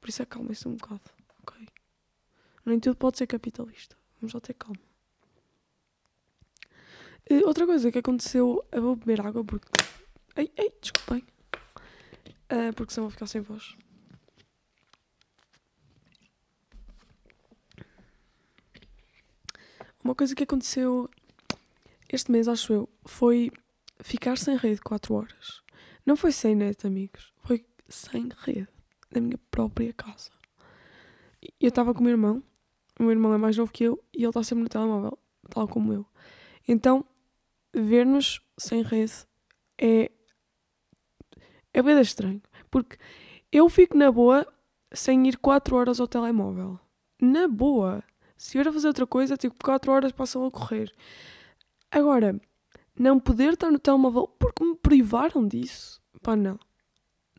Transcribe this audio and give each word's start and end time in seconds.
Por 0.00 0.08
isso 0.08 0.22
acalmem-se 0.22 0.66
um 0.66 0.76
bocado, 0.76 1.02
ok? 1.42 1.68
Nem 2.64 2.80
tudo 2.80 2.96
pode 2.96 3.18
ser 3.18 3.26
capitalista. 3.26 3.94
Vamos 4.18 4.32
só 4.32 4.40
ter 4.40 4.54
calma. 4.54 4.80
Eh, 7.28 7.44
outra 7.44 7.66
coisa 7.66 7.92
que 7.92 7.98
aconteceu, 7.98 8.64
eu 8.72 8.80
vou 8.82 8.96
beber 8.96 9.20
água 9.20 9.44
porque. 9.44 9.68
Ei, 10.34 10.50
ei, 10.56 10.72
desculpem. 10.80 11.26
Ah, 12.48 12.72
porque 12.74 12.94
senão 12.94 13.04
vou 13.04 13.10
ficar 13.10 13.26
sem 13.26 13.42
voz. 13.42 13.76
Uma 20.08 20.14
coisa 20.14 20.34
que 20.34 20.44
aconteceu 20.44 21.06
este 22.10 22.32
mês, 22.32 22.48
acho 22.48 22.72
eu, 22.72 22.88
foi 23.04 23.52
ficar 24.00 24.38
sem 24.38 24.56
rede 24.56 24.80
4 24.80 25.12
horas. 25.14 25.62
Não 26.06 26.16
foi 26.16 26.32
sem 26.32 26.54
net, 26.54 26.86
amigos. 26.86 27.30
Foi 27.44 27.62
sem 27.90 28.30
rede. 28.38 28.68
Na 29.14 29.20
minha 29.20 29.38
própria 29.50 29.92
casa. 29.92 30.30
Eu 31.60 31.68
estava 31.68 31.92
com 31.92 32.00
o 32.00 32.02
meu 32.04 32.12
irmão. 32.12 32.42
O 32.98 33.02
meu 33.02 33.10
irmão 33.10 33.34
é 33.34 33.36
mais 33.36 33.54
novo 33.58 33.70
que 33.70 33.84
eu 33.84 34.02
e 34.14 34.22
ele 34.22 34.28
está 34.28 34.42
sempre 34.42 34.62
no 34.62 34.70
telemóvel, 34.70 35.18
tal 35.50 35.68
como 35.68 35.92
eu. 35.92 36.06
Então, 36.66 37.04
ver-nos 37.74 38.40
sem 38.56 38.80
rede 38.80 39.26
é. 39.76 40.10
É 41.74 41.82
bem 41.82 42.00
estranho. 42.00 42.40
Porque 42.70 42.96
eu 43.52 43.68
fico 43.68 43.94
na 43.94 44.10
boa 44.10 44.50
sem 44.90 45.28
ir 45.28 45.36
4 45.36 45.76
horas 45.76 46.00
ao 46.00 46.08
telemóvel. 46.08 46.80
Na 47.20 47.46
boa. 47.46 48.02
Se 48.38 48.46
estiver 48.46 48.68
a 48.68 48.72
fazer 48.72 48.86
outra 48.86 49.06
coisa, 49.06 49.36
tipo, 49.36 49.56
4 49.62 49.90
horas 49.90 50.12
passam 50.12 50.46
a 50.46 50.50
correr. 50.50 50.94
Agora, 51.90 52.40
não 52.96 53.18
poder 53.18 53.54
estar 53.54 53.70
no 53.70 53.80
telemóvel 53.80 54.28
porque 54.38 54.64
me 54.64 54.76
privaram 54.76 55.46
disso. 55.46 56.00
Pá, 56.22 56.36
não. 56.36 56.58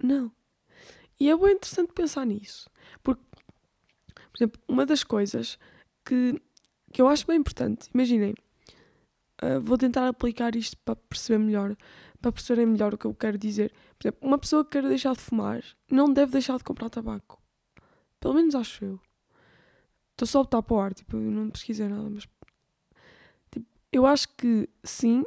Não. 0.04 0.32
E 1.18 1.30
é 1.30 1.38
bem 1.38 1.54
interessante 1.54 1.94
pensar 1.94 2.26
nisso. 2.26 2.70
Porque, 3.02 3.22
por 4.14 4.38
exemplo, 4.38 4.62
uma 4.68 4.86
das 4.86 5.04
coisas 5.04 5.58
que, 6.06 6.42
que 6.92 7.02
eu 7.02 7.08
acho 7.08 7.26
bem 7.26 7.38
importante, 7.38 7.90
imaginem, 7.94 8.34
uh, 9.42 9.60
vou 9.62 9.78
tentar 9.78 10.08
aplicar 10.08 10.56
isto 10.56 10.78
para 10.84 10.98
perceber 10.98 11.40
melhor, 11.40 11.78
para 12.22 12.32
perceberem 12.32 12.68
melhor 12.68 12.94
o 12.94 12.98
que 12.98 13.06
eu 13.06 13.14
quero 13.14 13.38
dizer. 13.38 13.74
Por 13.98 14.08
exemplo, 14.08 14.28
uma 14.28 14.38
pessoa 14.38 14.66
que 14.66 14.72
quer 14.72 14.84
deixar 14.88 15.14
de 15.14 15.22
fumar 15.22 15.64
não 15.90 16.12
deve 16.12 16.34
deixar 16.34 16.58
de 16.58 16.64
comprar 16.66 16.90
tabaco. 16.90 17.42
Pelo 18.20 18.34
menos 18.34 18.54
acho 18.54 18.84
eu. 18.84 19.00
Estou 20.20 20.28
só 20.28 20.40
a 20.42 20.44
botar 20.44 20.62
para 20.62 20.76
o 20.76 20.80
ar, 20.82 20.94
tipo, 20.94 21.16
eu 21.16 21.32
não 21.32 21.50
pesquisei 21.50 21.88
nada, 21.88 22.10
mas. 22.10 22.28
Tipo, 23.50 23.66
eu 23.90 24.06
acho 24.06 24.28
que 24.36 24.68
sim, 24.84 25.24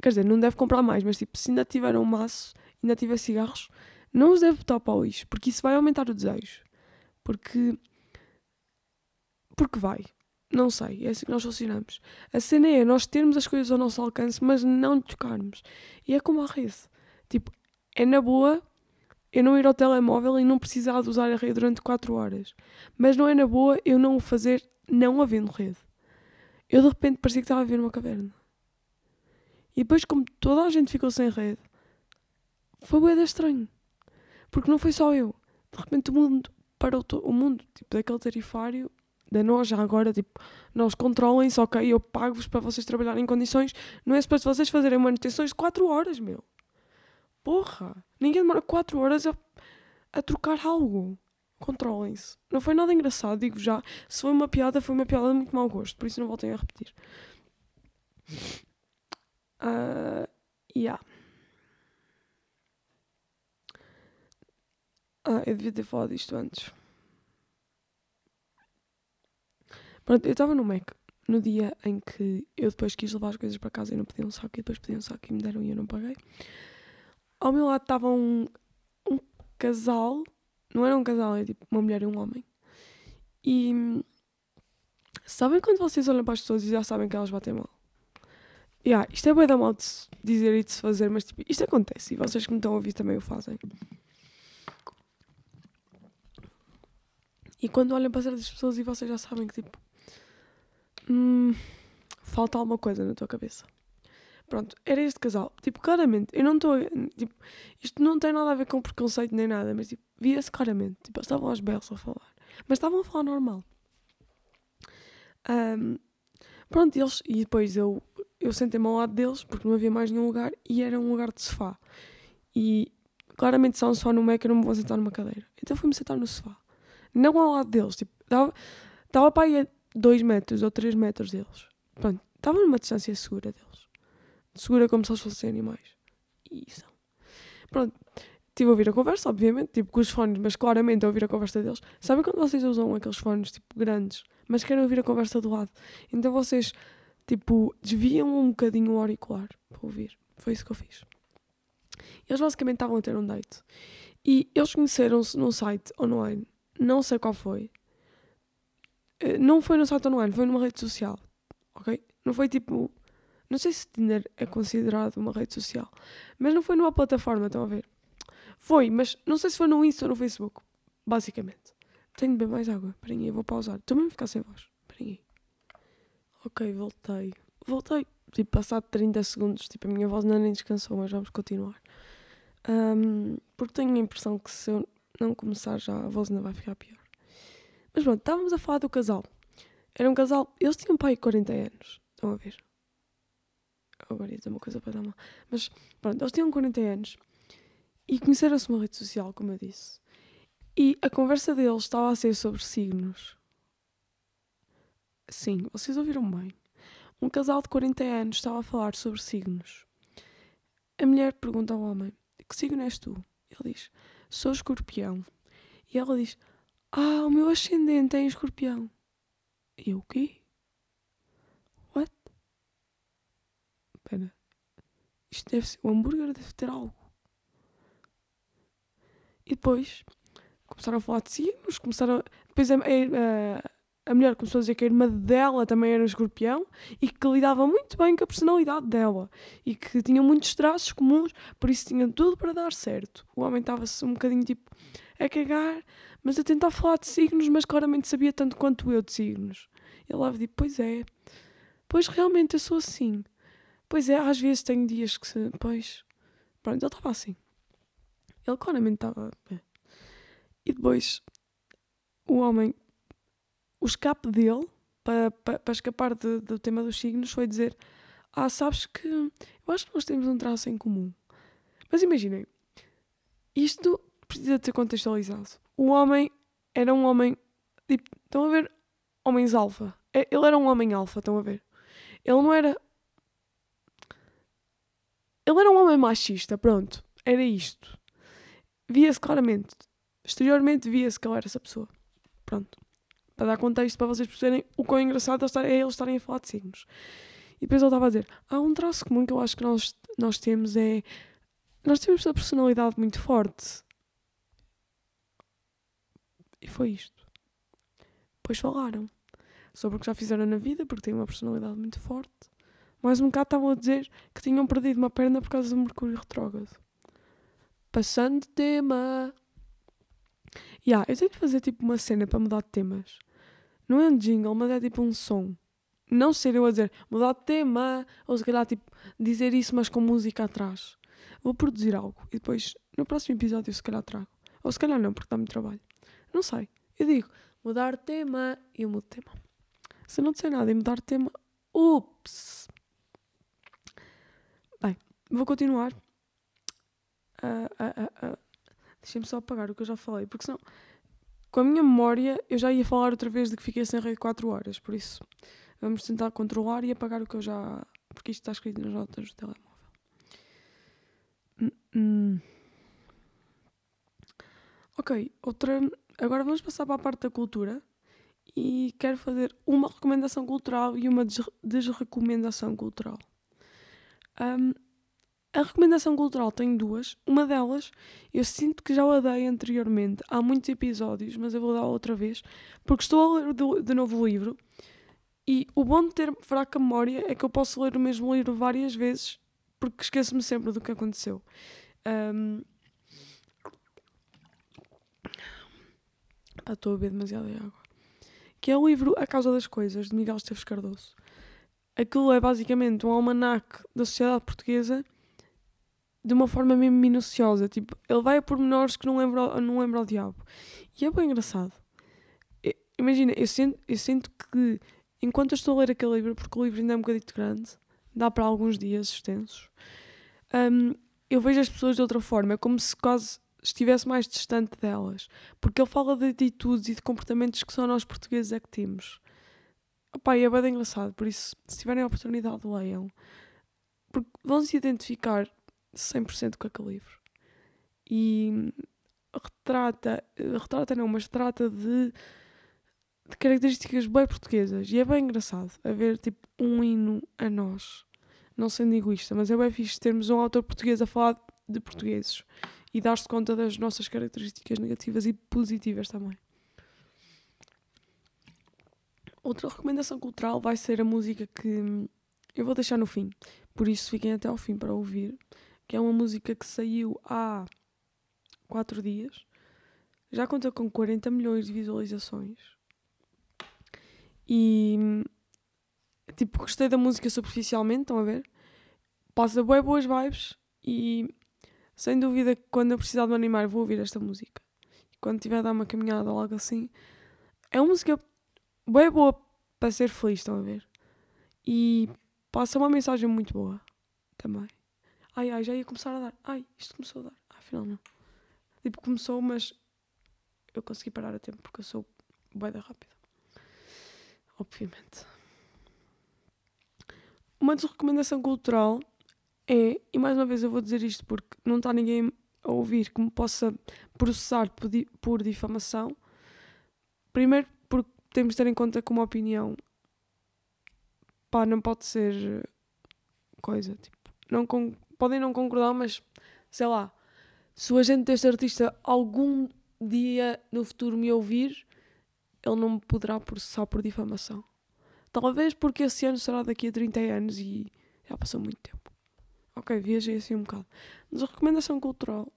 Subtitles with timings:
[0.00, 3.16] quer dizer, não deve comprar mais, mas tipo, se ainda tiver um maço, ainda tiver
[3.16, 3.68] cigarros,
[4.12, 6.62] não os deve botar para o lixo, porque isso vai aumentar o desejo.
[7.24, 7.76] Porque.
[9.56, 10.04] Porque vai.
[10.52, 12.00] Não sei, é assim que nós funcionamos.
[12.32, 15.64] A cena é nós termos as coisas ao nosso alcance, mas não tocarmos.
[16.06, 16.76] E é como a rede.
[17.28, 17.50] Tipo,
[17.96, 18.62] é na boa
[19.32, 22.54] eu não ir ao telemóvel e não precisar de usar a rede durante 4 horas.
[22.98, 25.78] Mas não é na boa eu não o fazer não havendo rede.
[26.68, 28.32] Eu de repente parecia que estava a ver uma caverna.
[29.76, 31.60] E depois, como toda a gente ficou sem rede,
[32.82, 33.68] foi bem estranho.
[34.50, 35.34] Porque não foi só eu.
[35.72, 38.90] De repente o mundo parou, o mundo, tipo, daquele tarifário
[39.30, 40.40] da nós já agora, tipo,
[40.74, 43.72] nós controlem-se, ok, eu pago-vos para vocês trabalharem em condições,
[44.04, 46.42] não é suposto vocês fazerem manutenções de 4 horas, meu.
[47.42, 49.36] Porra, ninguém demora 4 horas a,
[50.12, 51.18] a trocar algo.
[51.58, 52.38] Controlem-se.
[52.50, 53.82] Não foi nada engraçado, digo já.
[54.08, 56.52] Se foi uma piada, foi uma piada de muito mau gosto, por isso não voltem
[56.52, 56.94] a repetir.
[59.62, 60.26] Uh,
[60.74, 61.00] yeah.
[65.24, 66.72] Ah, eu devia ter falado isto antes.
[70.04, 70.90] Pronto, eu estava no Mac
[71.28, 74.24] no dia em que eu depois quis levar as coisas para casa e não pedi
[74.24, 76.16] um saco e depois pedi um saco e me deram e eu não paguei.
[77.40, 78.46] Ao meu lado estava um,
[79.10, 79.18] um
[79.58, 80.22] casal,
[80.74, 82.44] não era um casal, é tipo uma mulher e um homem.
[83.42, 84.04] E
[85.24, 87.70] sabem quando vocês olham para as pessoas e já sabem que elas batem mal?
[88.84, 91.42] Yeah, isto é bem da mal de se dizer e de se fazer, mas tipo,
[91.48, 93.58] isto acontece e vocês que me estão a ouvir também o fazem.
[97.62, 99.78] E quando olham para certas pessoas e vocês já sabem que tipo
[101.08, 101.54] hum,
[102.22, 103.64] falta alguma coisa na tua cabeça.
[104.50, 105.52] Pronto, era este casal.
[105.62, 106.76] Tipo, claramente, eu não estou.
[107.16, 107.32] Tipo,
[107.80, 110.96] isto não tem nada a ver com preconceito nem nada, mas tipo, via-se claramente.
[111.04, 112.34] Tipo, eles estavam aos belos a falar.
[112.66, 113.64] Mas estavam a falar normal.
[115.48, 115.96] Um,
[116.68, 117.22] pronto, eles.
[117.28, 118.02] E depois eu,
[118.40, 121.30] eu sentei-me ao lado deles, porque não havia mais nenhum lugar, e era um lugar
[121.32, 121.78] de sofá.
[122.52, 122.92] E
[123.36, 125.46] claramente, se há um sofá no Mac, eu não me vou sentar numa cadeira.
[125.62, 126.56] Então fui-me sentar no sofá.
[127.14, 127.94] Não ao lado deles.
[127.94, 128.12] Tipo,
[129.06, 131.68] estava para aí 2 metros ou 3 metros deles.
[131.94, 133.69] Pronto, estava numa distância segura deles.
[134.60, 135.96] Segura como se eles fossem animais.
[136.68, 136.90] São.
[137.70, 137.98] Pronto,
[138.48, 141.28] estive a ouvir a conversa, obviamente, tipo com os fones, mas claramente a ouvir a
[141.28, 141.80] conversa deles.
[141.98, 145.70] Sabem quando vocês usam aqueles fones, tipo, grandes, mas querem ouvir a conversa do lado?
[146.12, 146.74] Então vocês,
[147.26, 150.14] tipo, desviam um bocadinho o auricular para ouvir.
[150.36, 151.06] Foi isso que eu fiz.
[152.28, 153.62] Eles basicamente estavam a ter um date.
[154.22, 156.46] E eles conheceram-se num site online,
[156.78, 157.70] não sei qual foi,
[159.20, 161.18] eh, não foi no site online, foi numa rede social.
[161.74, 161.98] Ok?
[162.26, 162.90] Não foi tipo.
[163.50, 165.90] Não sei se Tinder é considerado uma rede social,
[166.38, 167.84] mas não foi numa plataforma, estão a ver?
[168.58, 170.62] Foi, mas não sei se foi no Insta ou no Facebook,
[171.04, 171.74] basicamente.
[172.16, 172.90] Tenho de beber mais água.
[172.90, 173.76] Esperem aí, vou pausar.
[173.76, 174.68] Estou mesmo a ficar sem voz.
[174.82, 175.20] Esperem.
[176.44, 177.32] Ok, voltei.
[177.66, 178.06] Voltei.
[178.32, 181.80] Tipo, passado 30 segundos, tipo, a minha voz não nem descansou, mas vamos continuar.
[182.68, 184.88] Um, porque tenho a impressão que se eu
[185.18, 186.98] não começar já, a voz ainda vai ficar pior.
[187.92, 189.24] Mas pronto, estávamos a falar do casal.
[189.94, 192.00] Era um casal, eles tinham pai 40 anos.
[192.14, 192.56] Estão a ver?
[194.10, 195.14] Agora ia dizer uma coisa para dar mal.
[195.50, 197.16] Mas pronto, eles tinham 40 anos
[198.08, 200.00] e conheceram-se numa rede social, como eu disse.
[200.76, 203.36] E a conversa deles estava a ser sobre signos.
[205.28, 206.52] Sim, vocês ouviram bem.
[207.22, 209.86] Um casal de 40 anos estava a falar sobre signos.
[210.98, 212.12] A mulher pergunta ao homem:
[212.48, 213.12] Que signo és tu?
[213.50, 213.90] Ele diz:
[214.28, 215.24] Sou escorpião.
[215.92, 216.36] E ela diz:
[216.92, 218.90] ah, o meu ascendente é em escorpião.
[219.78, 220.39] E eu, o quê?
[224.10, 224.32] Espera.
[225.30, 225.78] Isto deve ser.
[225.82, 226.94] O hambúrguer deve ter algo.
[229.46, 230.04] E depois
[230.66, 232.22] começaram a falar de signos, começaram.
[232.48, 236.66] Depois a, a, a mulher começou a dizer que a irmã dela também era escorpião
[237.00, 239.30] e que lidava muito bem com a personalidade dela
[239.64, 243.26] e que tinha muitos traços comuns, por isso tinha tudo para dar certo.
[243.36, 244.70] O homem estava-se um bocadinho tipo
[245.18, 245.84] a cagar
[246.22, 249.68] mas a tentar falar de signos, mas claramente sabia tanto quanto eu de signos.
[250.08, 251.02] Ele lá disse, pois é,
[251.88, 253.24] pois realmente eu sou assim.
[253.90, 255.50] Pois é, às vezes tenho dias que se.
[255.58, 256.04] Pois.
[256.62, 257.34] Pronto, ele estava assim.
[258.46, 259.32] Ele claramente estava.
[259.50, 259.58] É.
[260.64, 261.20] E depois,
[262.28, 262.72] o homem.
[263.80, 264.68] O escape dele,
[265.02, 267.76] para, para, para escapar de, do tema dos signos, foi dizer:
[268.32, 269.32] Ah, sabes que eu
[269.74, 271.12] acho que nós temos um traço em comum.
[271.90, 272.46] Mas imaginem,
[273.56, 275.48] isto precisa de ser contextualizado.
[275.76, 276.30] O homem
[276.72, 277.36] era um homem.
[277.88, 278.70] Tipo, estão a ver?
[279.24, 279.92] Homens alfa.
[280.14, 281.60] É, ele era um homem alfa, estão a ver?
[282.24, 282.80] Ele não era.
[285.50, 287.04] Ele era um homem machista, pronto.
[287.24, 287.98] Era isto.
[288.88, 289.74] Via-se claramente.
[290.24, 291.88] Exteriormente via-se que ele era essa pessoa.
[292.46, 292.78] Pronto.
[293.34, 296.48] Para dar contexto para vocês perceberem o quão engraçado é eles estarem a falar de
[296.48, 296.86] signos.
[297.56, 299.92] E depois ele estava a dizer: há um traço comum que eu acho que nós,
[300.16, 301.02] nós temos é.
[301.84, 303.82] Nós temos a personalidade muito forte.
[306.60, 307.26] E foi isto.
[308.36, 309.10] Depois falaram
[309.74, 312.49] sobre o que já fizeram na vida, porque têm uma personalidade muito forte.
[313.02, 316.16] Mais um bocado estavam a dizer que tinham perdido uma perna por causa do Mercúrio
[316.16, 316.68] retrógrado.
[317.90, 319.34] Passando de tema.
[320.86, 323.18] Yeah, eu tenho de fazer tipo uma cena para mudar de temas.
[323.88, 325.54] Não é um jingle, mas é tipo um som.
[326.10, 329.88] Não ser eu a dizer mudar de tema, ou se calhar tipo dizer isso, mas
[329.88, 330.96] com música atrás.
[331.42, 334.28] Vou produzir algo e depois no próximo episódio se calhar trago.
[334.62, 335.80] Ou se calhar não, porque dá muito trabalho.
[336.34, 336.68] Não sei.
[336.98, 337.28] Eu digo
[337.64, 339.32] mudar de tema e eu mudo de tema.
[340.06, 341.30] Se não disser nada e mudar de tema,
[341.74, 342.59] ups!
[345.30, 345.92] Vou continuar.
[347.42, 348.38] Uh, uh, uh,
[349.00, 350.58] Deixem-me só apagar o que eu já falei, porque senão,
[351.50, 354.16] com a minha memória, eu já ia falar outra vez de que fiquei sem rede
[354.16, 355.24] 4 horas, por isso
[355.80, 357.86] vamos tentar controlar e apagar o que eu já.
[358.10, 359.70] Porque isto está escrito nas notas do telemóvel.
[361.62, 362.40] Hum, hum.
[364.98, 365.80] Ok, outra.
[366.18, 367.80] Agora vamos passar para a parte da cultura
[368.54, 371.24] e quero fazer uma recomendação cultural e uma
[371.62, 373.18] desrecomendação cultural.
[374.40, 374.74] Um,
[375.52, 377.16] a recomendação cultural tem duas.
[377.26, 377.90] Uma delas,
[378.32, 382.14] eu sinto que já a dei anteriormente, há muitos episódios, mas eu vou dar outra
[382.14, 382.42] vez,
[382.84, 384.56] porque estou a ler de novo o livro.
[385.46, 388.54] E o bom de ter fraca memória é que eu posso ler o mesmo livro
[388.54, 389.40] várias vezes,
[389.80, 391.42] porque esqueço-me sempre do que aconteceu.
[392.06, 392.62] Um...
[396.70, 397.80] estou a beber demasiada água.
[398.60, 401.16] Que é o livro A Causa das Coisas, de Miguel Esteves Cardoso.
[401.96, 405.04] Aquilo é basicamente um almanaque da sociedade portuguesa
[406.24, 407.68] de uma forma mesmo minuciosa.
[407.68, 410.44] Tipo, ele vai a pormenores que não lembra, não lembra ao diabo.
[411.00, 411.72] E é bem engraçado.
[412.98, 414.80] imagina, eu sinto, eu sinto que
[415.22, 417.70] enquanto eu estou a ler aquele livro, porque o livro ainda é um bocadinho grande,
[418.14, 419.70] dá para alguns dias extensos,
[420.52, 420.94] um,
[421.28, 422.54] eu vejo as pessoas de outra forma.
[422.54, 425.28] É como se quase estivesse mais distante delas.
[425.60, 429.20] Porque ele fala de atitudes e de comportamentos que só nós portugueses é que temos.
[430.12, 433.08] Opa, é bem engraçado, por isso, se tiverem a oportunidade, leiam.
[434.10, 435.48] Porque vão se identificar
[435.94, 437.18] 100% com aquele livro.
[438.10, 438.72] E
[439.32, 442.12] retrata, retrata não, mas trata de,
[443.28, 444.90] de características bem portuguesas.
[444.90, 448.04] E é bem engraçado haver tipo um hino a nós.
[448.56, 452.44] Não sendo egoísta, mas é bem fixe termos um autor português a falar de portugueses
[452.92, 456.36] e dar-se conta das nossas características negativas e positivas também.
[459.42, 462.08] Outra recomendação cultural vai ser a música que
[462.54, 463.30] eu vou deixar no fim,
[463.74, 465.38] por isso fiquem até ao fim para ouvir
[465.90, 467.64] que é uma música que saiu há
[468.68, 469.44] 4 dias,
[470.30, 472.60] já conta com 40 milhões de visualizações.
[474.48, 474.96] E
[476.36, 478.48] tipo, gostei da música superficialmente, estão a ver?
[479.34, 481.34] Passa bem boas vibes e
[481.96, 484.62] sem dúvida que quando eu precisar de me animar vou ouvir esta música.
[485.12, 486.88] E quando tiver a dar uma caminhada ou algo assim,
[487.68, 488.16] é uma música
[488.88, 489.32] bem boa
[489.80, 490.88] para ser feliz, estão a ver?
[491.66, 492.08] E
[492.52, 493.80] passa uma mensagem muito boa
[494.38, 494.68] também.
[495.40, 496.34] Ai, ai, já ia começar a dar.
[496.44, 497.32] Ai, isto começou a dar.
[497.48, 497.98] Ah, afinal não.
[498.82, 499.72] Tipo, começou, mas
[500.74, 502.04] eu consegui parar a tempo porque eu sou
[502.54, 503.10] bué da rápida.
[504.58, 505.24] Obviamente.
[507.58, 509.00] Uma desrecomendação cultural
[509.66, 512.30] é, e mais uma vez eu vou dizer isto porque não está ninguém
[512.62, 513.74] a ouvir que me possa
[514.18, 514.70] processar
[515.22, 516.14] por difamação.
[517.32, 519.74] Primeiro, porque temos de ter em conta que uma opinião
[521.50, 522.68] pá, não pode ser
[523.62, 524.18] coisa, tipo,
[524.50, 526.22] não com, podem não concordar, mas
[526.70, 527.12] sei lá,
[527.74, 529.68] se o agente deste artista algum
[530.00, 531.86] dia no futuro me ouvir,
[532.64, 534.64] ele não me poderá processar por difamação.
[535.30, 537.92] Talvez porque esse ano será daqui a 30 anos e
[538.28, 539.12] já passou muito tempo.
[539.76, 540.86] Ok, viajei assim um bocado.
[541.30, 542.50] Mas a recomendação cultural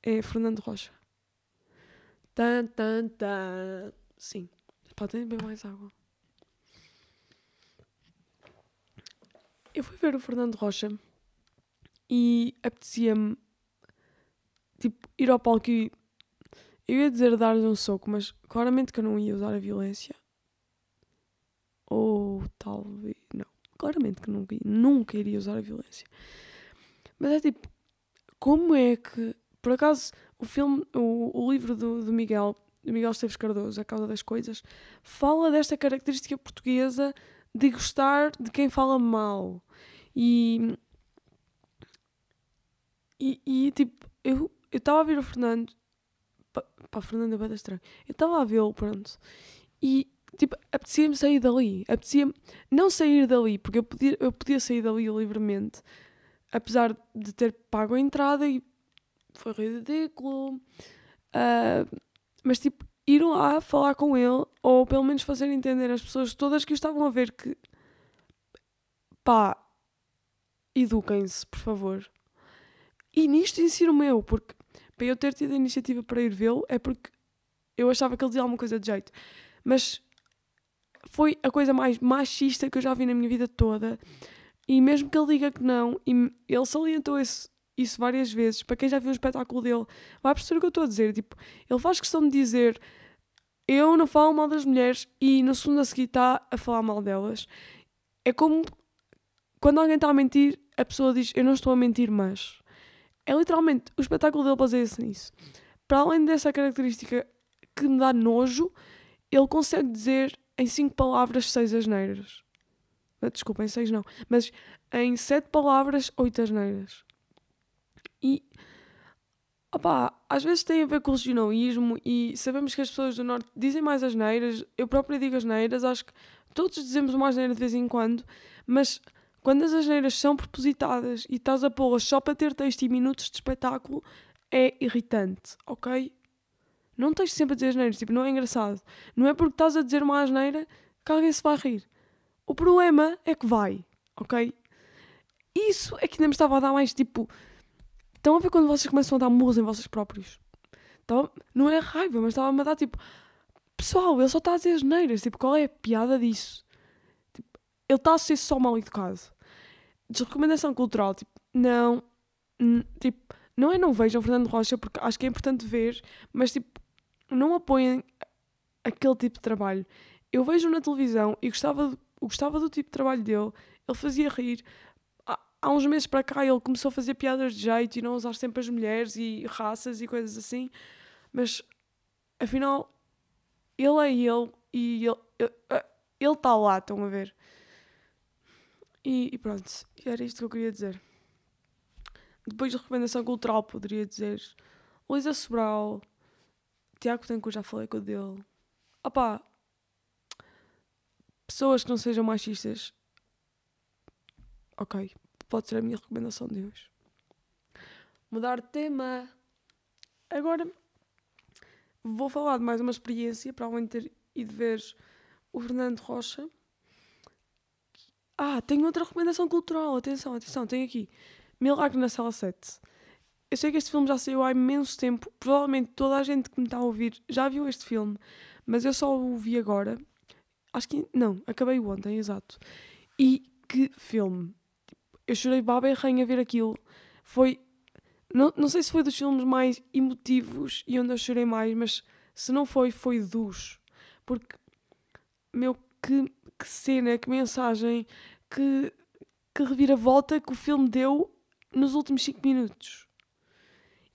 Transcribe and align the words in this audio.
é 0.00 0.22
Fernando 0.22 0.60
Rocha. 0.60 0.92
Tan, 2.34 2.66
tan, 2.66 3.08
tan. 3.08 3.92
Sim. 4.16 4.48
Pá, 4.94 5.08
tem 5.08 5.26
bem 5.26 5.38
mais 5.42 5.64
água. 5.64 5.92
Eu 9.74 9.84
fui 9.84 9.98
ver 9.98 10.14
o 10.14 10.20
Fernando 10.20 10.54
Rocha 10.54 10.88
e 12.08 12.56
apetecia-me 12.62 13.36
tipo, 14.78 15.08
ir 15.18 15.30
ao 15.30 15.38
palco 15.38 15.70
e 15.70 15.90
eu 16.88 17.00
ia 17.00 17.10
dizer 17.10 17.36
dar-lhe 17.36 17.66
um 17.66 17.74
soco, 17.74 18.08
mas 18.08 18.32
claramente 18.48 18.92
que 18.92 19.00
eu 19.00 19.04
não 19.04 19.18
ia 19.18 19.34
usar 19.34 19.52
a 19.52 19.58
violência. 19.58 20.14
Ou 21.86 22.44
talvez. 22.58 23.16
Não. 23.34 23.46
claramente 23.76 24.20
que 24.20 24.30
nunca, 24.30 24.56
nunca 24.64 25.16
iria 25.16 25.38
usar 25.38 25.58
a 25.58 25.60
violência. 25.60 26.06
Mas 27.18 27.32
é 27.32 27.40
tipo, 27.40 27.68
como 28.38 28.74
é 28.74 28.96
que, 28.96 29.34
por 29.60 29.72
acaso, 29.72 30.12
o 30.38 30.44
filme, 30.44 30.84
o, 30.94 31.46
o 31.46 31.52
livro 31.52 31.74
do, 31.74 32.04
do 32.04 32.12
Miguel, 32.12 32.56
do 32.84 32.92
Miguel 32.92 33.10
Esteves 33.10 33.36
Cardoso, 33.36 33.80
A 33.80 33.84
Causa 33.84 34.06
das 34.06 34.22
Coisas, 34.22 34.62
fala 35.02 35.50
desta 35.50 35.76
característica 35.76 36.38
portuguesa 36.38 37.12
de 37.54 37.70
gostar 37.70 38.30
de 38.38 38.50
quem 38.50 38.70
fala 38.70 38.98
mal. 38.98 39.60
E. 40.14 40.76
E, 43.18 43.40
e 43.46 43.70
tipo, 43.70 44.06
eu 44.22 44.50
estava 44.72 45.00
a 45.00 45.04
ver 45.04 45.18
o 45.18 45.22
Fernando. 45.22 45.72
Pá, 46.90 47.00
Fernando 47.00 47.34
é 47.34 47.38
bem 47.38 47.54
estranho. 47.54 47.80
Eu 48.06 48.12
estava 48.12 48.40
a 48.40 48.44
vê-lo, 48.44 48.72
pronto. 48.72 49.18
E, 49.82 50.10
tipo, 50.38 50.56
apetecia-me 50.72 51.16
sair 51.16 51.40
dali. 51.40 51.84
Apetecia-me 51.88 52.34
não 52.70 52.90
sair 52.90 53.26
dali, 53.26 53.58
porque 53.58 53.78
eu 53.78 53.82
podia, 53.82 54.16
eu 54.20 54.32
podia 54.32 54.60
sair 54.60 54.82
dali 54.82 55.06
livremente, 55.08 55.82
apesar 56.52 56.96
de 57.14 57.32
ter 57.32 57.52
pago 57.70 57.94
a 57.94 58.00
entrada 58.00 58.48
e 58.48 58.62
foi 59.34 59.52
ridículo. 59.52 60.54
Uh, 61.34 62.00
mas, 62.42 62.58
tipo, 62.58 62.86
ir 63.06 63.22
lá 63.22 63.60
falar 63.60 63.94
com 63.94 64.16
ele, 64.16 64.44
ou 64.62 64.86
pelo 64.86 65.04
menos 65.04 65.22
fazer 65.22 65.46
entender 65.46 65.90
às 65.90 66.02
pessoas 66.02 66.34
todas 66.34 66.64
que 66.64 66.74
estavam 66.74 67.04
a 67.04 67.10
ver 67.10 67.32
que 67.32 67.56
pá, 69.22 69.56
eduquem-se, 70.74 71.46
por 71.46 71.58
favor. 71.58 72.10
E 73.16 73.26
nisto 73.26 73.60
ensino 73.60 73.94
meu, 73.94 74.22
porque 74.22 74.54
para 74.94 75.06
eu 75.06 75.16
ter 75.16 75.32
tido 75.32 75.52
a 75.52 75.56
iniciativa 75.56 76.02
para 76.02 76.20
ir 76.20 76.30
vê-lo 76.30 76.64
é 76.68 76.78
porque 76.78 77.10
eu 77.76 77.90
achava 77.90 78.16
que 78.16 78.24
ele 78.24 78.28
dizia 78.28 78.42
alguma 78.42 78.58
coisa 78.58 78.78
de 78.78 78.86
jeito. 78.86 79.10
Mas 79.64 80.02
foi 81.08 81.38
a 81.42 81.50
coisa 81.50 81.72
mais 81.72 81.98
machista 81.98 82.68
que 82.68 82.78
eu 82.78 82.82
já 82.82 82.92
vi 82.94 83.06
na 83.06 83.14
minha 83.14 83.28
vida 83.28 83.48
toda. 83.48 83.98
E 84.68 84.80
mesmo 84.80 85.08
que 85.08 85.16
ele 85.16 85.26
diga 85.26 85.50
que 85.50 85.62
não, 85.62 86.00
e 86.06 86.30
ele 86.48 86.66
salientou 86.66 87.18
esse, 87.18 87.48
isso 87.76 87.98
várias 87.98 88.32
vezes, 88.32 88.62
para 88.62 88.76
quem 88.76 88.88
já 88.88 88.98
viu 88.98 89.10
o 89.10 89.12
espetáculo 89.12 89.62
dele, 89.62 89.86
vai 90.22 90.34
perceber 90.34 90.58
o 90.58 90.60
que 90.60 90.66
eu 90.66 90.68
estou 90.68 90.84
a 90.84 90.86
dizer. 90.86 91.12
Tipo, 91.12 91.36
ele 91.70 91.80
faz 91.80 92.00
questão 92.00 92.22
de 92.22 92.30
dizer 92.30 92.80
eu 93.68 93.96
não 93.96 94.06
falo 94.06 94.32
mal 94.32 94.46
das 94.46 94.64
mulheres 94.64 95.08
e 95.20 95.42
no 95.42 95.54
segundo 95.54 95.80
a 95.80 95.84
seguir 95.84 96.04
está 96.04 96.46
a 96.50 96.56
falar 96.56 96.82
mal 96.82 97.02
delas. 97.02 97.46
É 98.24 98.32
como 98.32 98.64
quando 99.60 99.80
alguém 99.80 99.96
está 99.96 100.08
a 100.08 100.14
mentir, 100.14 100.58
a 100.76 100.84
pessoa 100.84 101.12
diz 101.12 101.32
eu 101.34 101.44
não 101.44 101.52
estou 101.52 101.72
a 101.72 101.76
mentir, 101.76 102.10
mas. 102.10 102.60
É 103.26 103.34
literalmente, 103.34 103.92
o 103.96 104.00
espetáculo 104.00 104.44
dele 104.44 104.56
baseia-se 104.56 105.02
nisso. 105.02 105.32
Para 105.86 105.98
além 105.98 106.24
dessa 106.24 106.52
característica 106.52 107.26
que 107.74 107.88
me 107.88 107.98
dá 107.98 108.12
nojo, 108.12 108.72
ele 109.30 109.46
consegue 109.48 109.90
dizer 109.90 110.38
em 110.56 110.66
cinco 110.66 110.94
palavras 110.94 111.50
seis 111.50 111.74
asneiras. 111.74 112.42
Ah, 113.20 113.28
desculpa, 113.28 113.64
em 113.64 113.68
seis 113.68 113.90
não. 113.90 114.04
Mas 114.28 114.52
em 114.92 115.16
sete 115.16 115.48
palavras, 115.48 116.10
oito 116.16 116.40
asneiras. 116.40 117.04
E 118.22 118.42
Opa, 119.76 120.14
às 120.26 120.42
vezes 120.42 120.64
tem 120.64 120.82
a 120.82 120.86
ver 120.86 121.02
com 121.02 121.10
o 121.10 121.14
regionalismo 121.14 121.98
e 122.02 122.34
sabemos 122.34 122.74
que 122.74 122.80
as 122.80 122.88
pessoas 122.88 123.16
do 123.16 123.22
Norte 123.22 123.46
dizem 123.54 123.82
mais 123.82 124.02
as 124.02 124.14
neiras, 124.14 124.64
eu 124.78 124.88
própria 124.88 125.18
digo 125.18 125.36
as 125.36 125.44
neiras, 125.44 125.84
acho 125.84 126.06
que 126.06 126.12
todos 126.54 126.76
dizemos 126.76 127.12
uma 127.12 127.28
asneira 127.28 127.52
de 127.52 127.60
vez 127.60 127.74
em 127.74 127.86
quando, 127.86 128.24
mas 128.66 129.02
quando 129.46 129.62
as 129.62 129.72
asneiras 129.72 130.18
são 130.18 130.34
propositadas 130.34 131.24
e 131.30 131.36
estás 131.36 131.62
a 131.62 131.70
pô-las 131.70 132.02
só 132.02 132.20
para 132.20 132.34
ter 132.34 132.52
texto 132.52 132.82
e 132.82 132.88
minutos 132.88 133.30
de 133.30 133.36
espetáculo, 133.36 134.02
é 134.50 134.74
irritante, 134.84 135.56
ok? 135.64 136.12
Não 136.98 137.14
tens 137.14 137.32
sempre 137.32 137.52
a 137.52 137.54
dizer 137.54 137.68
asneiras, 137.68 137.96
tipo, 137.96 138.12
não 138.12 138.24
é 138.24 138.30
engraçado. 138.30 138.82
Não 139.14 139.28
é 139.28 139.34
porque 139.34 139.54
estás 139.54 139.76
a 139.76 139.82
dizer 139.82 140.02
uma 140.02 140.20
asneira 140.20 140.66
que 141.04 141.12
alguém 141.12 141.30
se 141.30 141.40
vai 141.44 141.54
rir. 141.54 141.88
O 142.44 142.56
problema 142.56 143.16
é 143.24 143.36
que 143.36 143.46
vai, 143.46 143.84
ok? 144.16 144.52
Isso 145.54 145.96
é 146.00 146.08
que 146.08 146.16
ainda 146.16 146.26
me 146.26 146.34
estava 146.34 146.56
a 146.56 146.60
dar 146.60 146.72
mais, 146.72 146.92
tipo, 146.92 147.28
Estão 148.16 148.34
a 148.34 148.40
ver 148.40 148.50
quando 148.50 148.66
vocês 148.66 148.90
começam 148.90 149.14
a 149.14 149.20
dar 149.20 149.30
murros 149.30 149.58
em 149.58 149.62
vocês 149.62 149.86
próprios? 149.86 150.40
Então, 151.04 151.30
não 151.54 151.70
é 151.70 151.78
raiva, 151.78 152.20
mas 152.20 152.30
estava-me 152.30 152.62
a 152.62 152.64
dar 152.64 152.74
tipo. 152.74 152.98
Pessoal, 153.76 154.18
ele 154.18 154.28
só 154.28 154.38
está 154.38 154.54
a 154.54 154.56
dizer 154.56 154.72
as 154.72 154.82
neiras. 154.82 155.22
Tipo, 155.22 155.38
qual 155.38 155.54
é 155.54 155.62
a 155.62 155.68
piada 155.68 156.18
disso? 156.18 156.64
Tipo, 157.32 157.60
ele 157.88 157.96
está 157.96 158.14
a 158.14 158.18
ser 158.18 158.36
só 158.36 158.58
mal 158.58 158.76
educado. 158.76 159.35
Desrecomendação 160.08 160.72
cultural, 160.72 161.14
tipo, 161.14 161.30
não. 161.52 162.02
Tipo, 163.00 163.34
não 163.56 163.72
é 163.72 163.78
não 163.78 163.92
vejam 163.92 164.20
Fernando 164.20 164.48
Rocha, 164.48 164.76
porque 164.76 165.00
acho 165.00 165.18
que 165.18 165.26
é 165.26 165.28
importante 165.28 165.66
ver, 165.66 166.02
mas 166.32 166.52
tipo, 166.52 166.80
não 167.30 167.54
apoiem 167.54 168.02
aquele 168.84 169.16
tipo 169.16 169.36
de 169.36 169.40
trabalho. 169.40 169.86
Eu 170.32 170.44
vejo 170.44 170.68
na 170.68 170.80
televisão 170.80 171.36
e 171.40 171.48
gostava, 171.48 171.96
gostava 172.20 172.60
do 172.60 172.68
tipo 172.68 172.88
de 172.88 172.92
trabalho 172.92 173.22
dele, 173.22 173.52
ele 173.88 173.96
fazia 173.96 174.28
rir, 174.28 174.62
há 175.26 175.70
uns 175.70 175.86
meses 175.86 176.06
para 176.06 176.22
cá 176.22 176.44
ele 176.44 176.60
começou 176.60 176.90
a 176.90 176.92
fazer 176.92 177.14
piadas 177.14 177.54
de 177.54 177.62
jeito 177.62 177.96
e 177.96 178.02
não 178.02 178.14
usar 178.14 178.34
sempre 178.34 178.60
as 178.60 178.68
mulheres 178.68 179.16
e 179.16 179.44
raças 179.48 180.00
e 180.00 180.06
coisas 180.06 180.36
assim, 180.36 180.70
mas 181.32 181.62
afinal 182.38 182.92
ele 183.78 183.98
é 184.06 184.12
ele 184.12 184.52
e 184.72 185.06
ele 186.20 186.32
está 186.32 186.54
lá, 186.56 186.78
estão 186.78 187.02
a 187.04 187.08
ver. 187.08 187.34
E, 189.08 189.30
e 189.32 189.38
pronto, 189.38 189.70
era 190.04 190.24
isto 190.24 190.38
que 190.38 190.44
eu 190.44 190.50
queria 190.50 190.72
dizer. 190.72 191.00
Depois 192.44 192.72
de 192.72 192.76
recomendação 192.76 193.24
cultural, 193.24 193.62
poderia 193.62 194.04
dizer 194.04 194.42
Luísa 195.08 195.32
Sobral, 195.32 196.02
Tiago 196.98 197.24
Tenco, 197.24 197.48
já 197.52 197.62
falei 197.62 197.86
com 197.86 197.98
o 197.98 198.00
dele. 198.00 198.44
Opá, 199.04 199.40
pessoas 201.46 201.84
que 201.84 201.90
não 201.90 201.96
sejam 201.96 202.24
machistas, 202.24 202.92
ok, 204.76 205.14
pode 205.48 205.68
ser 205.68 205.76
a 205.76 205.82
minha 205.82 205.98
recomendação 205.98 206.48
de 206.48 206.64
hoje. 206.64 206.90
Mudar 208.28 208.60
de 208.60 208.66
tema. 208.70 209.32
Agora 210.28 210.68
vou 212.02 212.28
falar 212.28 212.58
de 212.58 212.64
mais 212.64 212.80
uma 212.80 212.90
experiência 212.90 213.52
para 213.52 213.66
além 213.66 213.84
de 213.84 213.90
ter 213.90 214.12
ido 214.34 214.52
ver 214.52 214.82
o 215.52 215.60
Fernando 215.60 216.00
Rocha. 216.00 216.50
Ah, 218.38 218.60
tenho 218.60 218.84
outra 218.84 219.04
recomendação 219.04 219.48
cultural. 219.48 219.96
Atenção, 219.96 220.34
atenção, 220.34 220.66
tenho 220.66 220.84
aqui. 220.84 221.08
Milagre 221.60 221.98
na 221.98 222.08
Sala 222.08 222.32
7. 222.32 222.80
Eu 223.50 223.56
sei 223.56 223.70
que 223.70 223.78
este 223.78 223.90
filme 223.90 224.06
já 224.06 224.18
saiu 224.18 224.42
há 224.42 224.50
imenso 224.50 224.98
tempo. 224.98 225.32
Provavelmente 225.38 225.92
toda 225.94 226.16
a 226.16 226.22
gente 226.22 226.50
que 226.50 226.60
me 226.60 226.66
está 226.66 226.78
a 226.78 226.82
ouvir 226.82 227.20
já 227.28 227.48
viu 227.48 227.68
este 227.68 227.84
filme, 227.84 228.18
mas 228.66 228.84
eu 228.84 228.92
só 228.92 229.16
o 229.16 229.36
vi 229.36 229.58
agora. 229.58 229.98
Acho 230.72 230.88
que. 230.88 231.06
Não, 231.14 231.40
acabei 231.46 231.78
ontem, 231.80 232.18
exato. 232.18 232.58
E 233.18 233.42
que 233.68 233.90
filme! 233.96 234.54
eu 235.26 235.34
chorei 235.34 235.60
baba 235.60 235.88
e 235.88 235.92
rainha 235.92 236.24
a 236.24 236.26
ver 236.26 236.38
aquilo. 236.38 236.76
Foi. 237.24 237.60
Não, 238.32 238.52
não 238.56 238.68
sei 238.68 238.82
se 238.82 238.92
foi 238.92 239.02
dos 239.02 239.16
filmes 239.16 239.44
mais 239.44 239.82
emotivos 239.92 240.84
e 240.86 240.98
onde 240.98 241.12
eu 241.12 241.18
chorei 241.18 241.44
mais, 241.44 241.74
mas 241.74 242.02
se 242.34 242.52
não 242.52 242.64
foi, 242.64 242.90
foi 242.90 243.20
dos. 243.20 243.80
Porque, 244.24 244.56
meu, 245.52 245.76
que, 246.02 246.32
que 246.58 246.68
cena, 246.68 247.18
que 247.18 247.28
mensagem, 247.28 248.06
que, 248.50 248.92
que 249.54 249.62
reviravolta 249.62 250.40
que 250.40 250.52
o 250.52 250.56
filme 250.56 250.88
deu 250.88 251.30
nos 251.74 251.94
últimos 251.94 252.22
5 252.24 252.40
minutos. 252.42 253.06